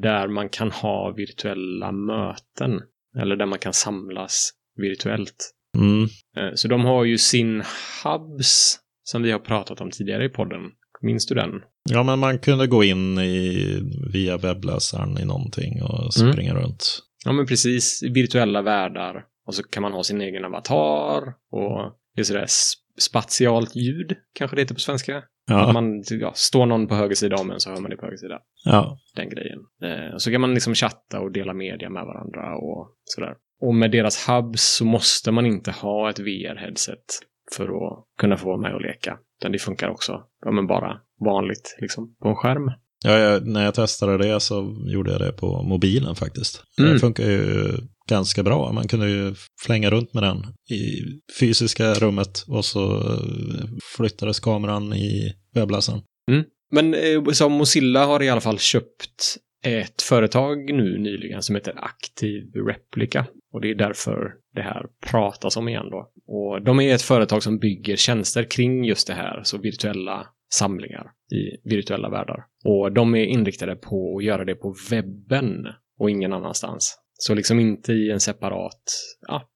där 0.01 0.29
man 0.29 0.49
kan 0.49 0.71
ha 0.71 1.15
virtuella 1.17 1.93
möten. 1.93 2.81
Eller 3.19 3.37
där 3.37 3.47
man 3.47 3.59
kan 3.59 3.73
samlas 3.73 4.51
virtuellt. 4.77 5.51
Mm. 5.79 6.03
Eh, 6.37 6.55
så 6.55 6.69
de 6.69 6.85
har 6.85 7.05
ju 7.05 7.19
sin 7.19 7.63
Hubs 8.05 8.79
som 9.05 9.23
vi 9.23 9.33
har 9.33 9.39
pratat 9.39 9.81
om 9.81 9.91
tidigare 9.91 10.25
i 10.25 10.29
podden. 10.29 10.61
Minns 11.03 11.27
du 11.27 11.35
den? 11.35 11.51
Ja, 11.91 12.03
men 12.03 12.19
man 12.19 12.39
kunde 12.39 12.67
gå 12.67 12.85
in 12.85 13.19
i, 13.19 13.79
via 14.13 14.37
webbläsaren 14.37 15.19
i 15.19 15.25
någonting 15.25 15.83
och 15.83 16.23
mm. 16.23 16.33
springa 16.33 16.51
mm. 16.51 16.63
runt. 16.63 16.99
Ja, 17.25 17.33
men 17.33 17.47
precis. 17.47 18.03
Virtuella 18.03 18.63
världar. 18.63 19.25
Och 19.47 19.55
så 19.55 19.63
kan 19.63 19.83
man 19.83 19.93
ha 19.93 20.03
sin 20.03 20.21
egen 20.21 20.45
avatar 20.45 21.35
och 21.51 21.93
det 22.15 22.21
är 22.21 22.25
sådär 22.25 22.47
spatialt 23.01 23.77
ljud, 23.77 24.17
kanske 24.35 24.57
det 24.57 24.63
heter 24.63 24.75
på 24.75 24.81
svenska. 24.81 25.23
Ja. 25.47 25.67
Att 25.67 25.75
man, 25.75 26.03
ja, 26.11 26.33
står 26.35 26.67
någon 26.67 26.89
på 26.89 26.95
höger 26.95 27.15
sida 27.15 27.37
om 27.37 27.51
en 27.51 27.61
så 27.61 27.71
hör 27.71 27.81
man 27.81 27.91
det 27.91 27.97
på 27.97 28.07
höger 28.07 28.17
sida. 28.17 28.39
ja. 28.65 28.99
Den 29.17 29.29
grejen. 29.29 29.59
Eh, 29.83 30.17
så 30.17 30.31
kan 30.31 30.41
man 30.41 30.55
liksom 30.55 30.75
chatta 30.75 31.21
och 31.21 31.33
dela 31.33 31.55
media 31.55 31.91
med 31.91 32.05
varandra 32.05 32.57
och 32.57 32.95
sådär. 33.05 33.35
Och 33.61 33.75
med 33.75 33.91
deras 33.91 34.29
hubs 34.29 34.63
så 34.63 34.85
måste 34.85 35.33
man 35.33 35.47
inte 35.47 35.71
ha 35.71 36.11
ett 36.11 36.19
VR-headset 36.19 37.05
för 37.57 37.65
att 37.65 38.05
kunna 38.21 38.37
få 38.37 38.47
vara 38.47 38.61
med 38.61 38.75
och 38.75 38.81
leka. 38.81 39.19
Utan 39.41 39.53
det 39.53 39.59
funkar 39.59 39.89
också, 39.89 40.23
ja, 40.45 40.51
men 40.51 40.67
bara 40.67 41.01
vanligt 41.25 41.77
liksom 41.81 42.17
på 42.23 42.29
en 42.29 42.37
skärm. 42.37 42.73
Ja, 43.05 43.19
jag, 43.19 43.47
när 43.47 43.65
jag 43.65 43.75
testade 43.75 44.19
det 44.19 44.41
så 44.41 44.77
gjorde 44.87 45.13
jag 45.13 45.21
det 45.21 45.33
på 45.33 45.63
mobilen 45.63 46.15
faktiskt. 46.15 46.63
Mm. 46.79 46.93
Det 46.93 46.99
funkar 46.99 47.25
ju 47.25 47.73
ganska 48.09 48.43
bra. 48.43 48.73
Man 48.73 48.89
kunde 48.89 49.11
ju 49.11 49.35
flänga 49.67 49.91
runt 49.91 50.15
med 50.15 50.23
den 50.23 50.39
i 50.71 51.03
fysiska 51.41 51.95
rummet 51.95 52.45
och 52.49 52.65
så 52.65 52.97
eh, 52.97 53.65
flyttades 53.97 54.41
kameran 54.41 54.93
i 54.93 55.35
webbläsaren. 55.55 56.01
Men 56.71 56.95
eh, 56.95 57.25
så 57.33 57.49
Mozilla 57.49 58.07
har 58.07 58.23
i 58.23 58.29
alla 58.29 58.41
fall 58.41 58.59
köpt 58.59 59.37
ett 59.65 60.03
företag 60.03 60.73
nu 60.73 60.99
nyligen 60.99 61.43
som 61.43 61.55
heter 61.55 61.75
Active 61.77 62.61
Replica. 62.61 63.27
Och 63.53 63.61
det 63.61 63.71
är 63.71 63.75
därför 63.75 64.35
det 64.55 64.63
här 64.63 64.87
pratas 65.11 65.57
om 65.57 65.69
igen 65.69 65.91
då. 65.91 66.13
Och 66.27 66.63
de 66.63 66.81
är 66.81 66.95
ett 66.95 67.03
företag 67.03 67.43
som 67.43 67.59
bygger 67.59 67.97
tjänster 67.97 68.45
kring 68.45 68.85
just 68.85 69.07
det 69.07 69.15
här, 69.15 69.41
så 69.43 69.59
virtuella 69.59 70.27
samlingar 70.53 71.11
i 71.33 71.69
virtuella 71.69 72.11
världar. 72.11 72.45
Och 72.65 72.93
de 72.93 73.15
är 73.15 73.25
inriktade 73.25 73.77
på 73.77 74.17
att 74.17 74.25
göra 74.25 74.45
det 74.45 74.55
på 74.55 74.75
webben 74.91 75.67
och 75.99 76.11
ingen 76.11 76.33
annanstans. 76.33 76.99
Så 77.13 77.35
liksom 77.35 77.61
inte 77.61 77.93
i 77.93 78.11
en 78.11 78.21
separat 78.21 78.83
app 79.29 79.51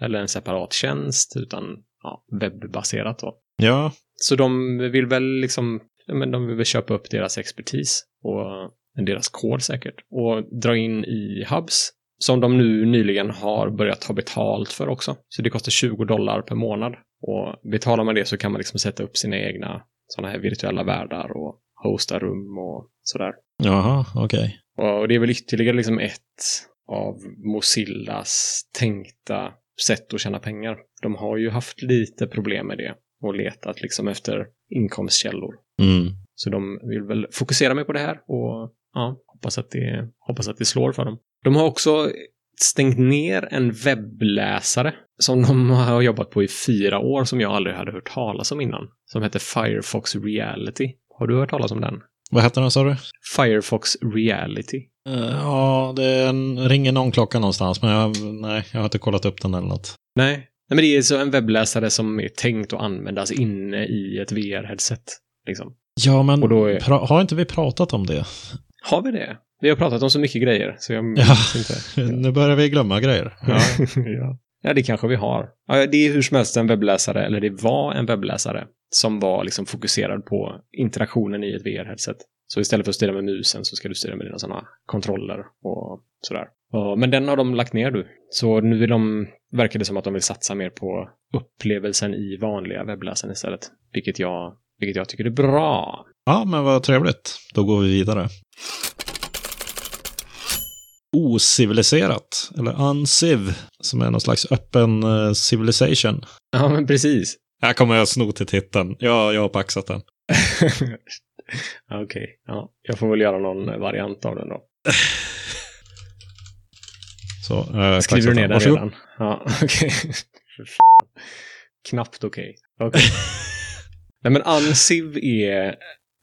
eller 0.00 0.20
en 0.20 0.28
separat 0.28 0.72
tjänst, 0.72 1.36
utan 1.36 1.64
ja, 2.02 2.24
webbaserat 2.40 3.18
då. 3.18 3.38
Ja, 3.56 3.92
Så 4.16 4.36
de 4.36 4.78
vill 4.78 5.06
väl 5.06 5.40
liksom, 5.40 5.80
men 6.12 6.30
de 6.30 6.46
vill 6.46 6.56
väl 6.56 6.64
köpa 6.64 6.94
upp 6.94 7.10
deras 7.10 7.38
expertis 7.38 8.04
och 8.22 8.72
deras 9.06 9.28
kod 9.28 9.62
säkert 9.62 9.94
och 10.10 10.60
dra 10.60 10.76
in 10.76 11.04
i 11.04 11.44
hubs 11.50 11.90
som 12.24 12.40
de 12.40 12.58
nu 12.58 12.86
nyligen 12.86 13.30
har 13.30 13.70
börjat 13.70 14.00
ta 14.00 14.12
betalt 14.12 14.72
för 14.72 14.88
också. 14.88 15.16
Så 15.28 15.42
det 15.42 15.50
kostar 15.50 15.70
20 15.70 16.04
dollar 16.04 16.42
per 16.42 16.54
månad 16.54 16.94
och 17.22 17.70
betalar 17.70 18.04
man 18.04 18.14
det 18.14 18.24
så 18.24 18.36
kan 18.36 18.52
man 18.52 18.58
liksom 18.58 18.78
sätta 18.78 19.02
upp 19.02 19.16
sina 19.16 19.38
egna 19.38 19.82
sådana 20.06 20.32
här 20.32 20.38
virtuella 20.38 20.84
världar 20.84 21.36
och 21.36 21.60
hosta 21.82 22.18
rum 22.18 22.58
och 22.58 22.88
sådär. 23.02 23.32
jaha, 23.62 24.06
okej. 24.14 24.56
Och 24.76 25.08
det 25.08 25.14
är 25.14 25.18
väl 25.18 25.30
ytterligare 25.30 25.76
liksom 25.76 25.98
ett 25.98 26.20
av 26.88 27.14
Mozillas 27.52 28.62
tänkta 28.78 29.52
sätt 29.86 30.14
att 30.14 30.20
tjäna 30.20 30.38
pengar. 30.38 30.78
De 31.02 31.14
har 31.14 31.36
ju 31.36 31.50
haft 31.50 31.82
lite 31.82 32.26
problem 32.26 32.66
med 32.66 32.78
det 32.78 32.94
och 33.22 33.34
letat 33.34 33.82
liksom 33.82 34.08
efter 34.08 34.46
inkomstkällor. 34.70 35.54
Mm. 35.82 36.12
Så 36.34 36.50
de 36.50 36.80
vill 36.82 37.02
väl 37.02 37.26
fokusera 37.32 37.74
mer 37.74 37.84
på 37.84 37.92
det 37.92 37.98
här 37.98 38.20
och 38.26 38.72
ja, 38.94 39.16
hoppas 39.40 39.58
att 39.58 39.70
det, 39.70 40.08
hoppas 40.26 40.48
att 40.48 40.56
det 40.58 40.64
slår 40.64 40.92
för 40.92 41.04
dem. 41.04 41.18
De 41.44 41.56
har 41.56 41.64
också 41.64 42.10
stängt 42.60 42.98
ner 42.98 43.48
en 43.50 43.72
webbläsare 43.72 44.94
som 45.18 45.42
de 45.42 45.70
har 45.70 46.00
jobbat 46.02 46.30
på 46.30 46.42
i 46.42 46.48
fyra 46.66 46.98
år 46.98 47.24
som 47.24 47.40
jag 47.40 47.52
aldrig 47.52 47.76
hade 47.76 47.92
hört 47.92 48.10
talas 48.14 48.52
om 48.52 48.60
innan. 48.60 48.88
Som 49.12 49.22
heter 49.22 49.38
Firefox 49.38 50.16
Reality. 50.16 50.92
Har 51.18 51.26
du 51.26 51.36
hört 51.38 51.50
talas 51.50 51.70
om 51.72 51.80
den? 51.80 51.94
Vad 52.30 52.42
hette 52.42 52.60
den 52.60 52.70
sa 52.70 52.84
du? 52.84 52.96
Firefox 53.36 53.96
Reality. 54.14 54.76
Eh, 55.08 55.30
Ja, 55.42 55.92
det 55.96 56.32
ringer 56.68 56.92
någon 56.92 57.10
klocka 57.12 57.38
någonstans, 57.38 57.82
men 57.82 57.90
jag, 57.90 58.16
nej, 58.40 58.64
jag 58.72 58.80
har 58.80 58.84
inte 58.84 58.98
kollat 58.98 59.24
upp 59.24 59.40
den 59.42 59.54
eller 59.54 59.68
något. 59.68 59.94
Nej. 60.16 60.34
Nej, 60.36 60.46
men 60.76 60.78
det 60.78 60.96
är 60.96 61.02
så 61.02 61.16
en 61.20 61.30
webbläsare 61.30 61.90
som 61.90 62.20
är 62.20 62.28
tänkt 62.28 62.72
att 62.72 62.80
användas 62.80 63.32
inne 63.32 63.84
i 63.86 64.18
ett 64.18 64.32
VR-headset. 64.32 65.02
Liksom. 65.46 65.74
Ja, 66.06 66.22
men 66.22 66.42
är- 66.42 67.06
har 67.06 67.20
inte 67.20 67.34
vi 67.34 67.44
pratat 67.44 67.92
om 67.92 68.06
det? 68.06 68.24
Har 68.82 69.02
vi 69.02 69.10
det? 69.10 69.36
Vi 69.60 69.68
har 69.68 69.76
pratat 69.76 70.02
om 70.02 70.10
så 70.10 70.20
mycket 70.20 70.42
grejer, 70.42 70.76
så 70.78 70.92
jag 70.92 71.04
Ja. 71.18 71.36
inte. 71.56 72.12
Nu 72.12 72.32
börjar 72.32 72.56
vi 72.56 72.68
glömma 72.68 73.00
grejer. 73.00 73.34
Ja. 73.46 73.58
ja. 73.96 74.38
ja, 74.62 74.74
det 74.74 74.82
kanske 74.82 75.08
vi 75.08 75.14
har. 75.16 75.48
Ja, 75.66 75.86
det 75.86 75.96
är 76.06 76.12
hur 76.12 76.22
som 76.22 76.36
helst 76.36 76.56
en 76.56 76.66
webbläsare, 76.66 77.26
eller 77.26 77.40
det 77.40 77.62
var 77.62 77.92
en 77.94 78.06
webbläsare, 78.06 78.66
som 78.90 79.20
var 79.20 79.44
liksom 79.44 79.66
fokuserad 79.66 80.24
på 80.26 80.60
interaktionen 80.72 81.44
i 81.44 81.52
ett 81.52 81.66
VR-headset. 81.66 82.16
Så 82.46 82.60
istället 82.60 82.86
för 82.86 82.90
att 82.90 82.94
styra 82.96 83.12
med 83.12 83.24
musen 83.24 83.64
så 83.64 83.76
ska 83.76 83.88
du 83.88 83.94
styra 83.94 84.16
med 84.16 84.26
dina 84.26 84.38
sådana 84.38 84.64
kontroller 84.86 85.38
och 85.62 86.02
sådär. 86.20 86.46
Men 86.96 87.10
den 87.10 87.28
har 87.28 87.36
de 87.36 87.54
lagt 87.54 87.72
ner 87.72 87.90
nu. 87.90 88.06
Så 88.30 88.60
nu 88.60 88.78
vill 88.78 88.90
de, 88.90 89.28
verkar 89.52 89.78
det 89.78 89.84
som 89.84 89.96
att 89.96 90.04
de 90.04 90.12
vill 90.12 90.22
satsa 90.22 90.54
mer 90.54 90.70
på 90.70 91.08
upplevelsen 91.34 92.14
i 92.14 92.36
vanliga 92.40 92.84
webbläsaren 92.84 93.32
istället. 93.32 93.60
Vilket 93.92 94.18
jag, 94.18 94.56
vilket 94.78 94.96
jag 94.96 95.08
tycker 95.08 95.24
är 95.24 95.30
bra. 95.30 96.06
Ja, 96.24 96.44
men 96.44 96.64
vad 96.64 96.82
trevligt. 96.82 97.38
Då 97.54 97.64
går 97.64 97.80
vi 97.80 97.88
vidare. 97.88 98.28
Ociviliserat, 101.16 102.50
eller 102.58 102.82
unciv, 102.90 103.52
som 103.82 104.02
är 104.02 104.10
någon 104.10 104.20
slags 104.20 104.52
öppen 104.52 105.02
eh, 105.02 105.32
civilization. 105.32 106.24
Ja, 106.52 106.68
men 106.68 106.86
precis. 106.86 107.36
Här 107.62 107.72
kommer 107.72 107.96
jag 107.96 108.08
sno 108.08 108.32
till 108.32 108.46
titeln. 108.46 108.96
Ja, 108.98 109.32
jag 109.32 109.40
har 109.40 109.48
paxat 109.48 109.86
den. 109.86 110.00
Okej, 112.04 112.26
ja. 112.46 112.70
Jag 112.82 112.98
får 112.98 113.10
väl 113.10 113.20
göra 113.20 113.38
någon 113.38 113.80
variant 113.80 114.24
av 114.24 114.36
den 114.36 114.48
då. 114.48 114.60
Så, 117.48 117.58
eh, 117.74 117.86
jag 117.86 118.04
Skriver 118.04 118.28
du 118.28 118.34
ner 118.34 118.42
den 118.42 118.50
Varsågod. 118.50 118.78
redan? 118.78 118.94
Ja, 119.18 119.46
okej. 119.62 119.90
Fan. 120.66 121.08
Knappt 121.90 122.24
okej. 122.24 122.54
Okej. 122.80 123.02
Nej, 124.24 124.32
men 124.32 124.42
Unciv 124.42 125.18
är 125.18 125.74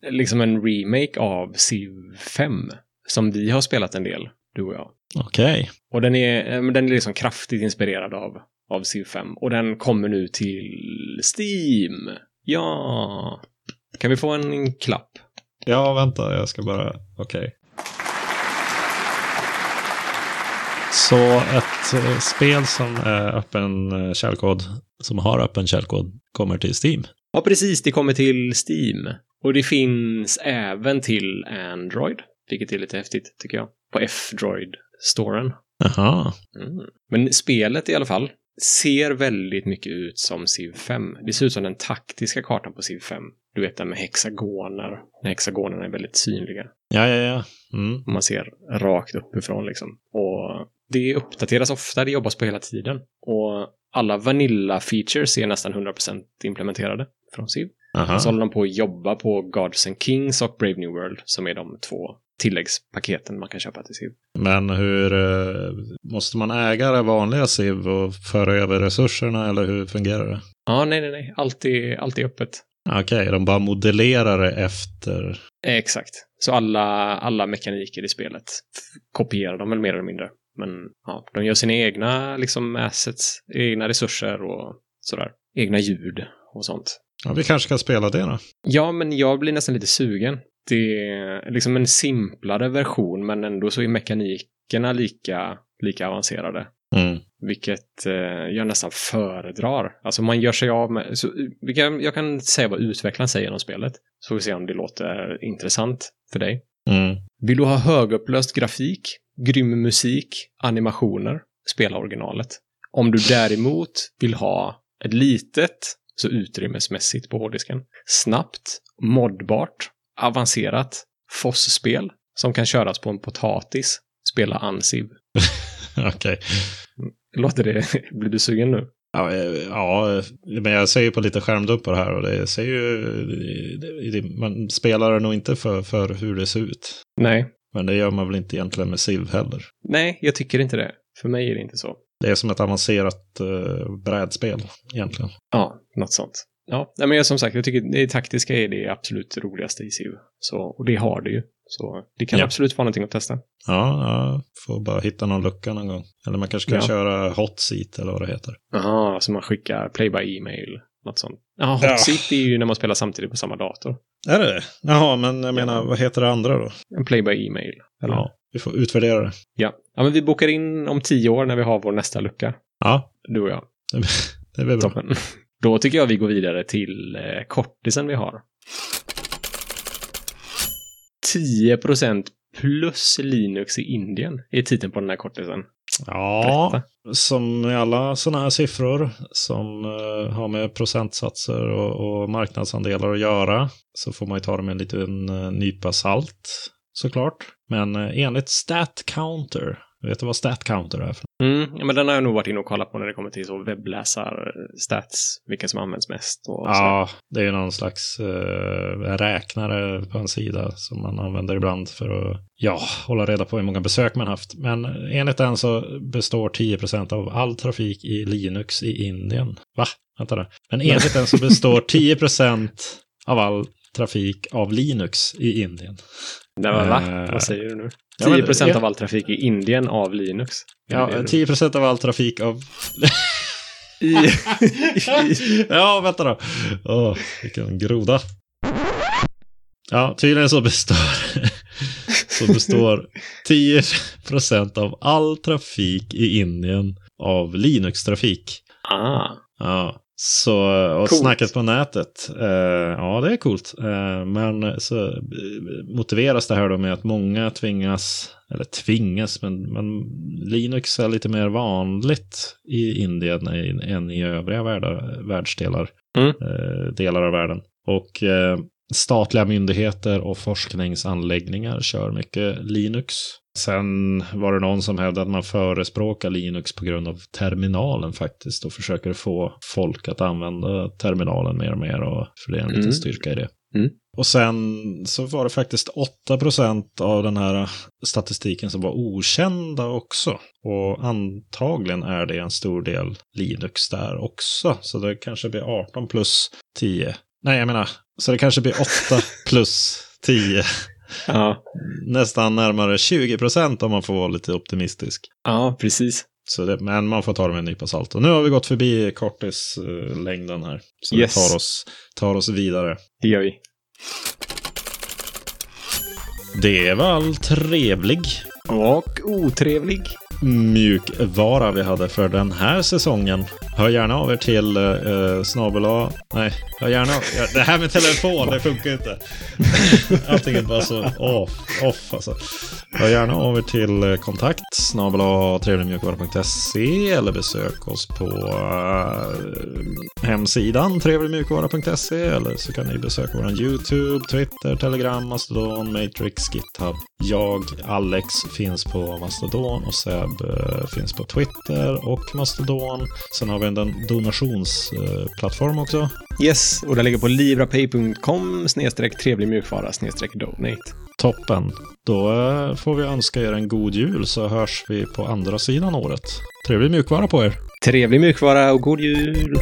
liksom 0.10 0.42
en 0.42 0.62
remake 0.62 1.20
av 1.20 1.54
Civ 1.54 1.92
5. 2.18 2.70
Som 3.08 3.32
vi 3.32 3.50
har 3.50 3.62
spelat 3.62 3.96
en 3.96 4.04
del, 4.04 4.30
du 4.56 4.64
och 4.64 4.74
jag. 4.74 4.92
Okej. 5.16 5.70
Och 5.94 6.02
den 6.02 6.16
är, 6.16 6.56
eh, 6.56 6.72
den 6.72 6.86
är 6.86 6.90
liksom 6.90 7.14
kraftigt 7.14 7.62
inspirerad 7.62 8.14
av, 8.14 8.38
av 8.70 8.84
Civ 8.84 9.04
5. 9.04 9.34
Och 9.38 9.50
den 9.50 9.78
kommer 9.78 10.10
nu 10.10 10.28
till 10.28 11.22
Steam. 11.38 12.10
Ja. 12.44 13.42
Kan 14.00 14.10
vi 14.10 14.18
få 14.18 14.30
en 14.30 14.74
klapp? 14.74 15.12
Ja, 15.66 15.94
vänta, 15.94 16.34
jag 16.34 16.50
ska 16.50 16.64
bara... 16.64 16.94
Okej. 17.18 17.56
Så 20.92 21.40
ett 21.40 21.94
eh, 21.94 22.20
spel 22.20 22.66
som 22.66 22.96
är 22.96 23.36
öppen 23.36 23.92
eh, 23.92 24.14
källkod, 24.14 24.64
som 25.04 25.20
har 25.20 25.40
öppen 25.40 25.68
källkod, 25.68 26.20
kommer 26.32 26.58
till 26.58 26.74
Steam. 26.84 27.04
Ja, 27.34 27.42
precis. 27.42 27.82
Det 27.82 27.92
kommer 27.92 28.14
till 28.14 28.54
Steam. 28.68 29.10
Och 29.43 29.54
det 29.54 29.63
finns 29.63 30.39
även 30.43 31.02
till 31.02 31.45
Android, 31.47 32.21
vilket 32.50 32.71
är 32.71 32.80
lite 32.80 32.97
häftigt 32.97 33.36
tycker 33.39 33.58
jag. 33.58 33.69
På 33.91 34.00
F-Droid-storen. 34.00 35.54
Jaha. 35.80 36.34
Mm. 36.56 36.89
Men 37.10 37.34
spelet 37.34 37.89
i 37.89 37.95
alla 37.95 38.06
fall 38.06 38.32
ser 38.62 39.12
väldigt 39.12 39.65
mycket 39.65 39.91
ut 39.91 40.19
som 40.19 40.47
Civ 40.47 40.73
5. 40.73 41.17
Det 41.26 41.34
ser 41.34 41.45
ut 41.45 41.54
som 41.54 41.63
den 41.63 41.76
taktiska 41.76 42.41
kartan 42.41 42.73
på 42.73 42.82
Civ 42.82 43.00
5. 43.00 43.23
Du 43.56 43.62
vet 43.62 43.78
den 43.78 43.89
med 43.89 43.97
hexagoner. 43.97 45.00
När 45.23 45.30
hexagonerna 45.30 45.86
är 45.86 45.89
väldigt 45.89 46.15
synliga. 46.15 46.67
Ja, 46.89 47.08
ja, 47.08 47.15
ja. 47.15 47.43
Mm. 47.73 48.04
Man 48.08 48.21
ser 48.21 48.54
rakt 48.80 49.15
uppifrån 49.15 49.65
liksom. 49.65 50.00
Och 50.12 50.67
det 50.89 51.15
uppdateras 51.15 51.69
ofta, 51.69 52.06
det 52.06 52.12
jobbas 52.12 52.36
på 52.36 52.45
hela 52.45 52.60
tiden. 52.60 52.97
Och 53.21 53.73
alla 53.91 54.17
Vanilla-features 54.17 55.39
är 55.39 55.47
nästan 55.47 55.73
100% 55.73 56.23
implementerade 56.43 57.08
från 57.36 57.50
Civ. 57.50 57.67
Aha. 57.98 58.20
Så 58.20 58.28
håller 58.30 58.40
de 58.40 58.50
på 58.50 58.62
att 58.62 58.76
jobba 58.78 59.16
på 59.16 59.42
Gods 59.42 59.88
and 59.88 59.96
Kings 60.04 60.42
och 60.42 60.56
Brave 60.60 60.76
New 60.76 60.90
World 60.90 61.20
som 61.26 61.48
är 61.48 61.54
de 61.54 61.80
två 61.90 62.16
tilläggspaketen 62.40 63.40
man 63.40 63.50
kan 63.50 63.60
köpa 63.60 63.84
till 63.84 63.96
Civ. 63.96 64.10
Men 64.40 64.70
hur... 64.70 65.14
eh, 65.14 65.72
Måste 66.14 66.38
man 66.38 66.52
äga 66.52 66.92
det 66.92 67.02
vanliga 67.02 67.48
SIV 67.48 67.88
och 67.88 68.14
föra 68.16 68.54
över 68.54 68.80
resurserna, 68.80 69.50
eller 69.50 69.66
hur 69.66 69.86
fungerar 69.86 70.28
det? 70.28 70.40
Ja, 70.66 70.86
nej, 70.86 71.02
nej, 71.02 71.12
nej. 71.12 71.34
Allt 71.38 71.66
är, 71.66 71.96
allt 71.96 72.18
är 72.18 72.26
öppet. 72.26 72.50
Okej, 73.00 73.26
de 73.26 73.46
bara 73.46 73.60
modellerar 73.60 74.38
det 74.40 74.52
efter... 74.52 75.30
Eh, 75.68 75.74
Exakt. 75.76 76.10
Så 76.40 76.52
alla, 76.52 76.84
alla 77.18 77.48
mekaniker 77.48 78.06
i 78.06 78.08
spelet 78.08 78.44
kopierar 79.12 79.58
de 79.58 79.70
väl 79.70 79.80
mer 79.80 79.94
eller 79.94 80.04
mindre. 80.04 80.30
Men 80.58 80.70
ja, 81.08 81.26
de 81.34 81.46
gör 81.46 81.54
sina 81.54 81.74
egna 81.74 82.38
liksom 82.38 82.76
assets, 82.76 83.40
egna 83.56 83.88
resurser 83.88 84.44
och 84.44 84.76
sådär. 85.02 85.32
Egna 85.58 85.80
ljud 85.80 86.26
och 86.54 86.66
sånt. 86.66 87.00
Ja, 87.26 87.34
vi 87.34 87.44
kanske 87.44 87.70
kan 87.70 87.80
spela 87.80 88.10
det 88.10 88.22
då. 88.22 88.38
Ja, 88.68 88.92
men 88.92 89.18
jag 89.18 89.40
blir 89.40 89.54
nästan 89.54 89.74
lite 89.74 89.88
sugen. 89.88 90.40
Det 90.70 91.10
är 91.10 91.52
liksom 91.52 91.76
en 91.76 91.88
simplare 91.88 92.70
version, 92.70 93.26
men 93.26 93.44
ändå 93.44 93.72
så 93.72 93.82
är 93.82 93.88
mekanikerna 93.88 94.94
lika, 94.94 95.58
lika 95.84 96.08
avancerade. 96.08 96.68
Mm. 96.96 97.20
Vilket 97.42 98.06
eh, 98.06 98.14
jag 98.56 98.68
nästan 98.68 98.92
föredrar. 98.94 99.92
Alltså 100.04 100.22
man 100.22 100.42
gör 100.42 100.52
sig 100.52 100.70
av 100.70 100.92
med... 100.92 101.18
Så, 101.18 101.32
kan, 101.76 102.02
jag 102.02 102.14
kan 102.14 102.42
säga 102.42 102.68
vad 102.68 102.80
utvecklaren 102.80 103.28
säger 103.28 103.52
om 103.52 103.60
spelet. 103.60 103.94
Så 104.20 104.28
får 104.28 104.36
vi 104.36 104.42
se 104.42 104.54
om 104.54 104.66
det 104.66 104.74
låter 104.74 105.44
intressant 105.44 106.10
för 106.32 106.40
dig. 106.40 106.64
Mm. 106.90 107.16
Vill 107.42 107.58
du 107.58 107.64
ha 107.64 107.78
högupplöst 107.78 108.56
grafik, 108.56 109.02
grym 109.46 109.82
musik, 109.82 110.28
animationer, 110.64 111.42
spela 111.70 111.98
originalet. 111.98 112.48
Om 112.92 113.12
du 113.12 113.18
däremot 113.18 113.92
vill 114.20 114.34
ha 114.34 114.84
ett 115.06 115.14
litet, 115.14 115.78
så 116.22 116.28
utrymmesmässigt 116.28 117.30
på 117.30 117.38
hårddisken. 117.38 117.82
Snabbt, 118.06 118.78
modbart, 119.02 119.90
avancerat 120.22 121.04
FOSS-spel 121.32 122.10
som 122.40 122.54
kan 122.54 122.66
köras 122.66 123.00
på 123.00 123.10
en 123.10 123.20
potatis. 123.20 124.00
Spela 124.34 124.56
Ansiv. 124.56 125.06
Okej. 126.16 126.40
Låter 127.38 127.64
det... 127.64 127.86
Blir 128.12 128.30
du 128.30 128.40
sugen 128.40 128.72
nu? 128.72 128.88
Ja, 129.14 129.32
eh, 129.34 129.64
ja, 129.70 130.22
men 130.62 130.72
jag 130.72 130.90
ser 130.90 131.02
ju 131.02 131.12
på 131.12 131.22
lite 131.22 131.42
skärmdumpar 131.42 131.94
här 131.96 132.12
och 132.14 132.22
det 132.22 132.48
ser 132.48 132.64
ju... 132.64 133.02
det- 134.12 134.40
Man 134.40 134.70
spelar 134.70 135.14
det 135.14 135.20
nog 135.20 135.34
inte 135.34 135.56
för, 135.56 135.82
för 135.82 136.14
hur 136.14 136.36
det 136.36 136.46
ser 136.46 136.60
ut. 136.60 137.02
Nej. 137.22 137.46
Men 137.74 137.86
det 137.86 137.94
gör 137.96 138.12
man 138.12 138.28
väl 138.28 138.36
inte 138.36 138.56
egentligen 138.56 138.90
med 138.90 139.00
Civ 139.00 139.30
heller. 139.32 139.64
Nej, 139.90 140.20
jag 140.22 140.36
tycker 140.36 140.60
inte 140.60 140.78
det. 140.78 140.92
För 141.22 141.30
mig 141.30 141.52
är 141.52 141.56
det 141.56 141.62
inte 141.62 141.78
så. 141.78 141.96
Det 142.20 142.30
är 142.30 142.36
som 142.36 142.50
ett 142.50 142.60
avancerat 142.60 143.38
uh, 143.42 143.98
brädspel 144.06 144.62
egentligen. 144.94 145.32
Ja, 145.52 145.76
något 145.96 146.14
sånt. 146.14 146.46
Ja, 146.70 146.94
men 146.98 147.12
jag, 147.12 147.26
som 147.26 147.40
sagt, 147.40 147.56
jag 147.56 147.64
tycker 147.66 147.92
det 147.92 148.10
taktiska 148.10 148.54
är 148.54 148.68
det 148.68 148.90
absolut 148.92 149.38
roligaste 149.38 149.84
i 149.84 149.92
Civ. 149.92 150.12
Så, 150.40 150.58
och 150.58 150.86
det 150.86 150.96
har 150.96 151.22
det 151.22 151.30
ju. 151.30 151.42
Så 151.70 152.04
det 152.20 152.26
kan 152.26 152.40
Ja. 152.40 152.46
absolut 152.46 152.78
vara 152.78 152.84
någonting 152.84 153.04
att 153.04 153.12
testa. 153.12 153.34
Ja, 153.68 154.04
ja, 154.04 154.44
får 154.68 154.84
bara 154.86 155.00
hitta 155.00 155.26
någon 155.26 155.44
lucka 155.44 155.74
någon 155.74 155.88
gång. 155.88 156.04
Eller 156.28 156.38
man 156.38 156.48
kanske 156.48 156.72
kan 156.72 156.80
Ja. 156.82 156.88
köra 156.88 157.30
hot 157.30 157.60
seat 157.60 158.00
eller 158.00 158.12
vad 158.12 158.22
det 158.22 158.28
heter. 158.28 158.54
Jaha, 158.72 159.20
så 159.20 159.32
man 159.32 159.42
skickar 159.42 159.90
play 159.90 160.10
by 160.10 160.38
e-mail. 160.38 160.80
Något 161.06 161.20
sånt. 161.20 161.40
Ja, 161.58 161.80
Ja. 161.82 161.90
hot 161.92 162.00
seat 162.00 162.32
är 162.32 162.36
ju 162.48 162.58
när 162.58 162.66
man 162.66 162.76
spelar 162.76 162.96
samtidigt 162.96 163.32
på 163.32 163.38
samma 163.38 163.56
dator. 163.56 163.96
Är 164.30 164.40
det 164.40 164.46
det? 164.54 164.64
Jaha, 164.82 165.16
men 165.16 165.38
jag 165.44 165.48
Ja. 165.48 165.52
menar, 165.52 165.84
vad 165.86 166.00
heter 166.00 166.22
det 166.22 166.30
andra 166.30 166.58
då? 166.58 166.70
En 166.98 167.06
play 167.06 167.22
by 167.22 167.48
e-mail. 167.48 167.74
Eller? 168.04 168.14
Ja, 168.14 168.32
vi 168.54 168.60
får 168.60 168.76
utvärdera 168.76 169.20
det. 169.24 169.32
ja. 169.56 169.74
Ja, 169.98 170.04
men 170.04 170.12
vi 170.14 170.22
bokar 170.22 170.48
in 170.48 170.88
om 170.88 171.02
tio 171.02 171.30
år 171.30 171.46
när 171.46 171.56
vi 171.56 171.64
har 171.64 171.80
vår 171.80 171.92
nästa 171.92 172.20
lucka. 172.20 172.54
Ja, 172.80 173.12
Du 173.24 173.42
och 173.42 173.50
jag. 173.50 173.64
det 174.56 174.66
blir 174.66 174.78
bra. 174.78 174.90
Toppen. 174.90 175.16
Då 175.64 175.78
tycker 175.78 175.98
jag 175.98 176.08
vi 176.08 176.18
går 176.18 176.28
vidare 176.28 176.64
till 176.64 177.16
eh, 177.16 177.44
kortisen 177.48 178.08
vi 178.08 178.14
har. 178.14 178.42
10% 181.36 182.24
plus 182.58 183.20
Linux 183.24 183.80
i 183.80 183.82
Indien 183.82 184.34
är 184.52 184.62
titeln 184.62 184.92
på 184.92 185.00
den 185.00 185.10
här 185.10 185.18
kortisen. 185.18 185.60
Ja, 186.08 186.70
Berätta. 186.72 186.88
som 187.14 187.62
med 187.62 187.80
alla 187.80 188.16
sådana 188.16 188.44
här 188.44 188.50
siffror 188.50 189.10
som 189.32 189.86
eh, 189.86 190.34
har 190.34 190.48
med 190.48 190.74
procentsatser 190.74 191.70
och, 191.70 192.22
och 192.22 192.30
marknadsandelar 192.30 193.14
att 193.14 193.20
göra 193.20 193.70
så 193.94 194.14
får 194.14 194.28
man 194.28 194.38
ju 194.38 194.42
ta 194.42 194.58
det 194.58 194.64
med 194.64 194.72
en 194.72 194.78
liten 194.78 195.30
uh, 195.30 195.52
nypa 195.52 195.92
salt 195.92 196.72
såklart. 196.94 197.38
Men 197.70 197.96
uh, 197.96 198.20
enligt 198.20 198.50
StatCounter, 198.50 199.80
vet 200.04 200.20
du 200.20 200.26
vad 200.26 200.36
StatCounter 200.36 201.00
är? 201.00 201.14
För? 201.14 201.26
Mm, 201.44 201.70
ja, 201.78 201.86
men 201.86 201.96
den 201.96 202.08
har 202.08 202.16
jag 202.16 202.24
nog 202.24 202.34
varit 202.34 202.48
inne 202.48 202.60
och 202.60 202.66
kollat 202.66 202.92
på 202.92 202.98
när 202.98 203.06
det 203.06 203.14
kommer 203.14 203.30
till 203.30 203.46
så 203.46 203.64
webbläsar-stats, 203.64 205.38
vilka 205.46 205.68
som 205.68 205.80
används 205.80 206.10
mest. 206.10 206.42
Ja, 206.46 207.10
det 207.30 207.40
är 207.40 207.44
ju 207.44 207.52
någon 207.52 207.72
slags 207.72 208.20
eh, 208.20 209.00
räknare 209.18 210.06
på 210.06 210.18
en 210.18 210.28
sida 210.28 210.72
som 210.72 211.02
man 211.02 211.20
använder 211.20 211.56
ibland 211.56 211.90
för 211.90 212.32
att 212.32 212.38
ja, 212.56 212.80
hålla 213.08 213.26
reda 213.26 213.46
på 213.46 213.58
hur 213.58 213.64
många 213.64 213.82
besök 213.82 214.16
man 214.16 214.28
haft. 214.28 214.56
Men 214.56 214.86
enligt 215.12 215.38
den 215.38 215.58
så 215.58 216.00
består 216.02 216.50
10% 216.50 217.14
av 217.14 217.30
all 217.30 217.56
trafik 217.56 218.06
i 218.06 218.26
Linux 218.26 218.84
i 218.84 219.06
Indien. 219.08 219.60
Va? 219.78 219.86
Vänta 220.18 220.36
då. 220.36 220.46
Men 220.72 220.82
enligt 220.92 221.14
den 221.14 221.28
så 221.28 221.38
består 221.38 221.82
10% 221.82 222.70
av 223.26 223.40
all 223.40 223.66
trafik 223.96 224.48
av 224.52 224.74
Linux 224.74 225.36
i 225.36 225.62
Indien. 225.62 225.98
Nej, 226.58 226.72
men 226.74 226.89
va? 226.89 227.02
Eh, 227.24 227.32
Vad 227.32 227.43
säger 227.43 227.63
du 227.70 227.76
nu? 227.76 227.89
10 227.89 227.89
ja, 228.20 228.30
men- 228.30 228.46
procent 228.46 228.70
ja. 228.72 228.78
av 228.78 228.86
all 228.86 228.96
trafik 228.96 229.30
i 229.30 229.34
Indien 229.36 229.88
av 229.88 230.13
Linux. 230.13 230.56
Ja, 230.88 231.10
Är 231.12 231.17
det- 231.24 231.28
10% 231.46 231.76
av 231.76 231.84
all 231.84 231.98
trafik 231.98 232.39
av... 232.39 232.62
I, 234.02 234.13
ja, 235.70 236.00
vänta 236.04 236.24
då. 236.24 236.39
Åh, 236.86 237.17
vilken 237.43 237.78
groda. 237.78 238.20
Ja, 239.91 240.15
tydligen 240.20 240.50
så 240.50 240.62
består, 240.62 240.96
så 242.28 242.54
består 242.54 243.06
10% 243.50 244.78
av 244.78 244.98
all 245.02 245.38
trafik 245.38 246.13
i 246.13 246.39
Indien 246.39 246.96
av 247.24 247.56
Linux-trafik. 247.56 248.60
ah, 248.89 249.28
Ja, 249.60 250.02
så, 250.20 250.60
och 251.02 251.10
Coolt. 251.10 251.22
snacket 251.22 251.54
på 251.54 251.62
nätet. 251.62 252.30
Eh, 252.40 252.48
ja, 252.98 253.22
det 253.22 253.32
är 253.34 253.38
coolt. 253.38 253.74
Eh, 253.80 254.26
men 254.26 254.80
så 254.80 255.08
eh, 255.08 255.14
motiveras 255.96 256.48
det 256.48 256.56
här 256.56 256.70
då 256.70 256.78
med 256.78 256.94
att 256.94 257.04
många 257.04 257.50
tvingas, 257.50 258.30
eller 258.54 258.64
tvingas, 258.64 259.42
men, 259.42 259.74
men 259.74 259.86
Linux 260.50 261.00
är 261.00 261.08
lite 261.10 261.30
mer 261.30 261.48
vanligt 261.50 262.56
i 262.70 263.00
Indien 263.04 263.48
än, 263.82 264.12
i 264.12 264.24
övriga 264.24 264.64
världar, 264.64 265.28
världsdelar, 265.28 265.90
Mm. 266.18 266.30
eh, 266.30 266.94
delar 266.94 267.22
av 267.24 267.32
världen. 267.32 267.62
Och 267.88 268.24
eh, 268.24 268.58
statliga 268.94 269.46
myndigheter 269.46 270.20
och 270.22 270.38
forskningsanläggningar 270.38 271.80
kör 271.80 272.12
mycket 272.12 272.58
Linux. 272.62 273.16
Sen 273.58 274.24
var 274.34 274.54
det 274.54 274.60
någon 274.60 274.82
som 274.82 274.98
hävdade 274.98 275.22
att 275.22 275.32
man 275.32 275.43
förespråkar 275.43 276.30
Linux 276.30 276.74
på 276.74 276.86
grund 276.86 277.08
av 277.08 277.20
terminalen 277.38 278.13
faktiskt 278.13 278.65
och 278.65 278.74
försöker 278.74 279.13
få 279.13 279.54
folk 279.63 280.08
att 280.08 280.22
använda 280.22 280.89
terminalen 280.89 281.58
mer 281.58 281.72
och 281.72 281.78
mer 281.78 282.02
och 282.02 282.28
för 282.46 282.52
det 282.52 282.58
är 282.58 282.62
en 282.62 282.67
liten 282.67 282.82
Mm. 282.84 282.93
styrka 282.93 283.32
i 283.32 283.36
det. 283.36 283.48
Mm. 283.76 283.89
Och 284.17 284.26
sen 284.26 284.56
så 285.06 285.26
var 285.26 285.43
det 285.43 285.50
faktiskt 285.50 285.88
8 285.88 286.38
av 287.02 287.24
den 287.24 287.38
här 287.38 287.70
statistiken 288.06 288.70
som 288.72 288.82
var 288.82 288.91
okända 288.91 289.86
också. 289.88 290.39
Och 290.63 291.06
antagligen 291.06 292.04
är 292.04 292.26
det 292.26 292.38
en 292.39 292.52
stor 292.52 292.82
del 292.82 293.15
Linux 293.34 293.89
där 293.89 294.17
också. 294.24 294.78
Så 294.82 295.00
det 295.00 295.15
kanske 295.15 295.50
blir 295.50 295.62
18 295.62 296.08
plus 296.08 296.50
10. 296.80 297.15
Nej, 297.43 297.60
jag 297.60 297.67
menar, 297.67 297.89
så 298.22 298.32
det 298.32 298.38
kanske 298.38 298.62
blir 298.62 298.74
8 298.82 298.88
plus 299.50 300.04
10. 300.26 300.63
Ja, 301.28 301.63
Nästan 302.08 302.56
närmare 302.56 302.98
20 302.98 303.38
procent 303.38 303.84
om 303.84 303.91
man 303.91 304.04
får 304.04 304.13
vara 304.13 304.28
lite 304.28 304.54
optimistisk. 304.54 305.26
ja, 305.43 305.78
precis. 305.80 306.26
Så 306.50 306.65
det, 306.65 306.80
men 306.80 307.08
man 307.08 307.24
får 307.24 307.34
ta 307.34 307.43
det 307.48 307.50
med 307.54 307.60
en 307.60 307.65
nypa 307.65 307.88
salt. 307.88 308.15
Och 308.15 308.22
nu 308.22 308.30
har 308.30 308.41
vi 308.41 308.50
gått 308.50 308.65
förbi 308.65 309.12
kortislängden 309.15 310.63
här. 310.63 310.82
Så 311.02 311.15
Yes. 311.15 311.36
det 311.36 311.41
tar 311.50 311.56
oss, 311.56 311.86
tar 312.15 312.36
oss 312.36 312.50
vidare. 312.50 312.98
Det 313.22 313.28
gör 313.28 313.39
vi. 313.41 313.54
Det 316.62 316.93
var 316.93 317.06
all 317.06 317.36
trevlig 317.36 318.20
Och 318.70 319.20
otrevlig 319.24 320.02
mjukvara 320.41 321.71
vi 321.71 321.84
hade 321.84 322.10
för 322.10 322.30
den 322.30 322.52
här 322.52 322.82
säsongen. 322.82 323.45
Hör 323.78 323.89
gärna 323.89 324.15
av 324.15 324.32
er 324.32 324.36
till 324.36 324.78
eh, 324.78 324.84
eh, 324.84 325.43
snabel 325.43 325.86
A. 325.86 326.10
Nej, 326.34 326.54
hör 326.80 326.88
gärna 326.88 327.15
av 327.15 327.23
er... 327.38 327.54
Det 327.54 327.62
här 327.62 327.78
med 327.78 327.91
telefon, 327.91 328.47
det 328.47 328.60
funkar 328.60 328.93
inte. 328.93 329.17
Allting 330.28 330.56
är 330.56 330.62
bara 330.62 330.82
så 330.82 331.06
off, 331.19 331.84
off 331.84 332.13
alltså. 332.13 332.36
Hör 332.91 333.10
gärna 333.10 333.36
av 333.36 333.58
er 333.58 333.62
till 333.62 334.04
eh, 334.04 334.15
kontakt 334.15 334.73
snabel 334.73 335.21
A 335.23 335.60
trevligmjukvara.se 335.63 337.12
eller 337.12 337.32
besök 337.32 337.88
oss 337.88 338.08
på 338.08 338.26
eh, 338.26 340.07
hemsidan 340.28 341.00
trevligmjukvara.se 341.00 342.26
eller 342.26 342.56
så 342.58 342.74
kan 342.74 342.88
ni 342.88 342.98
besöka 342.98 343.32
vår 343.34 343.62
YouTube, 343.62 344.26
Twitter, 344.32 344.76
Telegram, 344.76 345.28
Mastodon, 345.28 345.92
Matrix, 345.92 346.56
GitHub. 346.56 346.96
Jag, 347.24 347.63
Alex, 347.86 348.26
finns 348.58 348.84
på 348.84 349.18
Mastodon 349.18 349.84
och 349.84 349.94
Seb 349.94 350.42
eh, 350.42 350.88
finns 350.96 351.13
på 351.13 351.24
Twitter 351.24 352.10
och 352.10 352.36
Mastodon. 352.36 353.08
Sen 353.40 353.50
har 353.50 353.60
vi 353.60 353.66
en 353.66 354.08
donationsplattform 354.08 355.80
också. 355.80 356.10
Yes, 356.44 356.84
och 356.84 356.96
det 356.96 357.04
ligger 357.04 357.18
på 357.18 357.28
livrapay.com 357.28 358.70
snedstreck 358.70 359.18
trevlig 359.18 359.48
mjukvara 359.48 359.94
snedstreck 359.94 360.34
donate. 360.34 360.92
Toppen. 361.18 361.72
Då 362.06 362.34
eh, 362.34 362.76
får 362.76 362.96
vi 362.96 363.04
önska 363.04 363.42
er 363.42 363.54
en 363.54 363.68
god 363.68 363.96
jul 363.96 364.26
så 364.26 364.48
hörs 364.48 364.86
vi 364.88 365.06
på 365.06 365.26
andra 365.26 365.60
sidan 365.60 365.96
året. 365.96 366.24
Trevlig 366.68 366.92
mjukvara 366.92 367.28
på 367.28 367.44
er! 367.44 367.67
Trevlig 367.82 368.22
mjukvara 368.22 368.74
och 368.74 368.82
god 368.82 369.00
jul! 369.00 369.60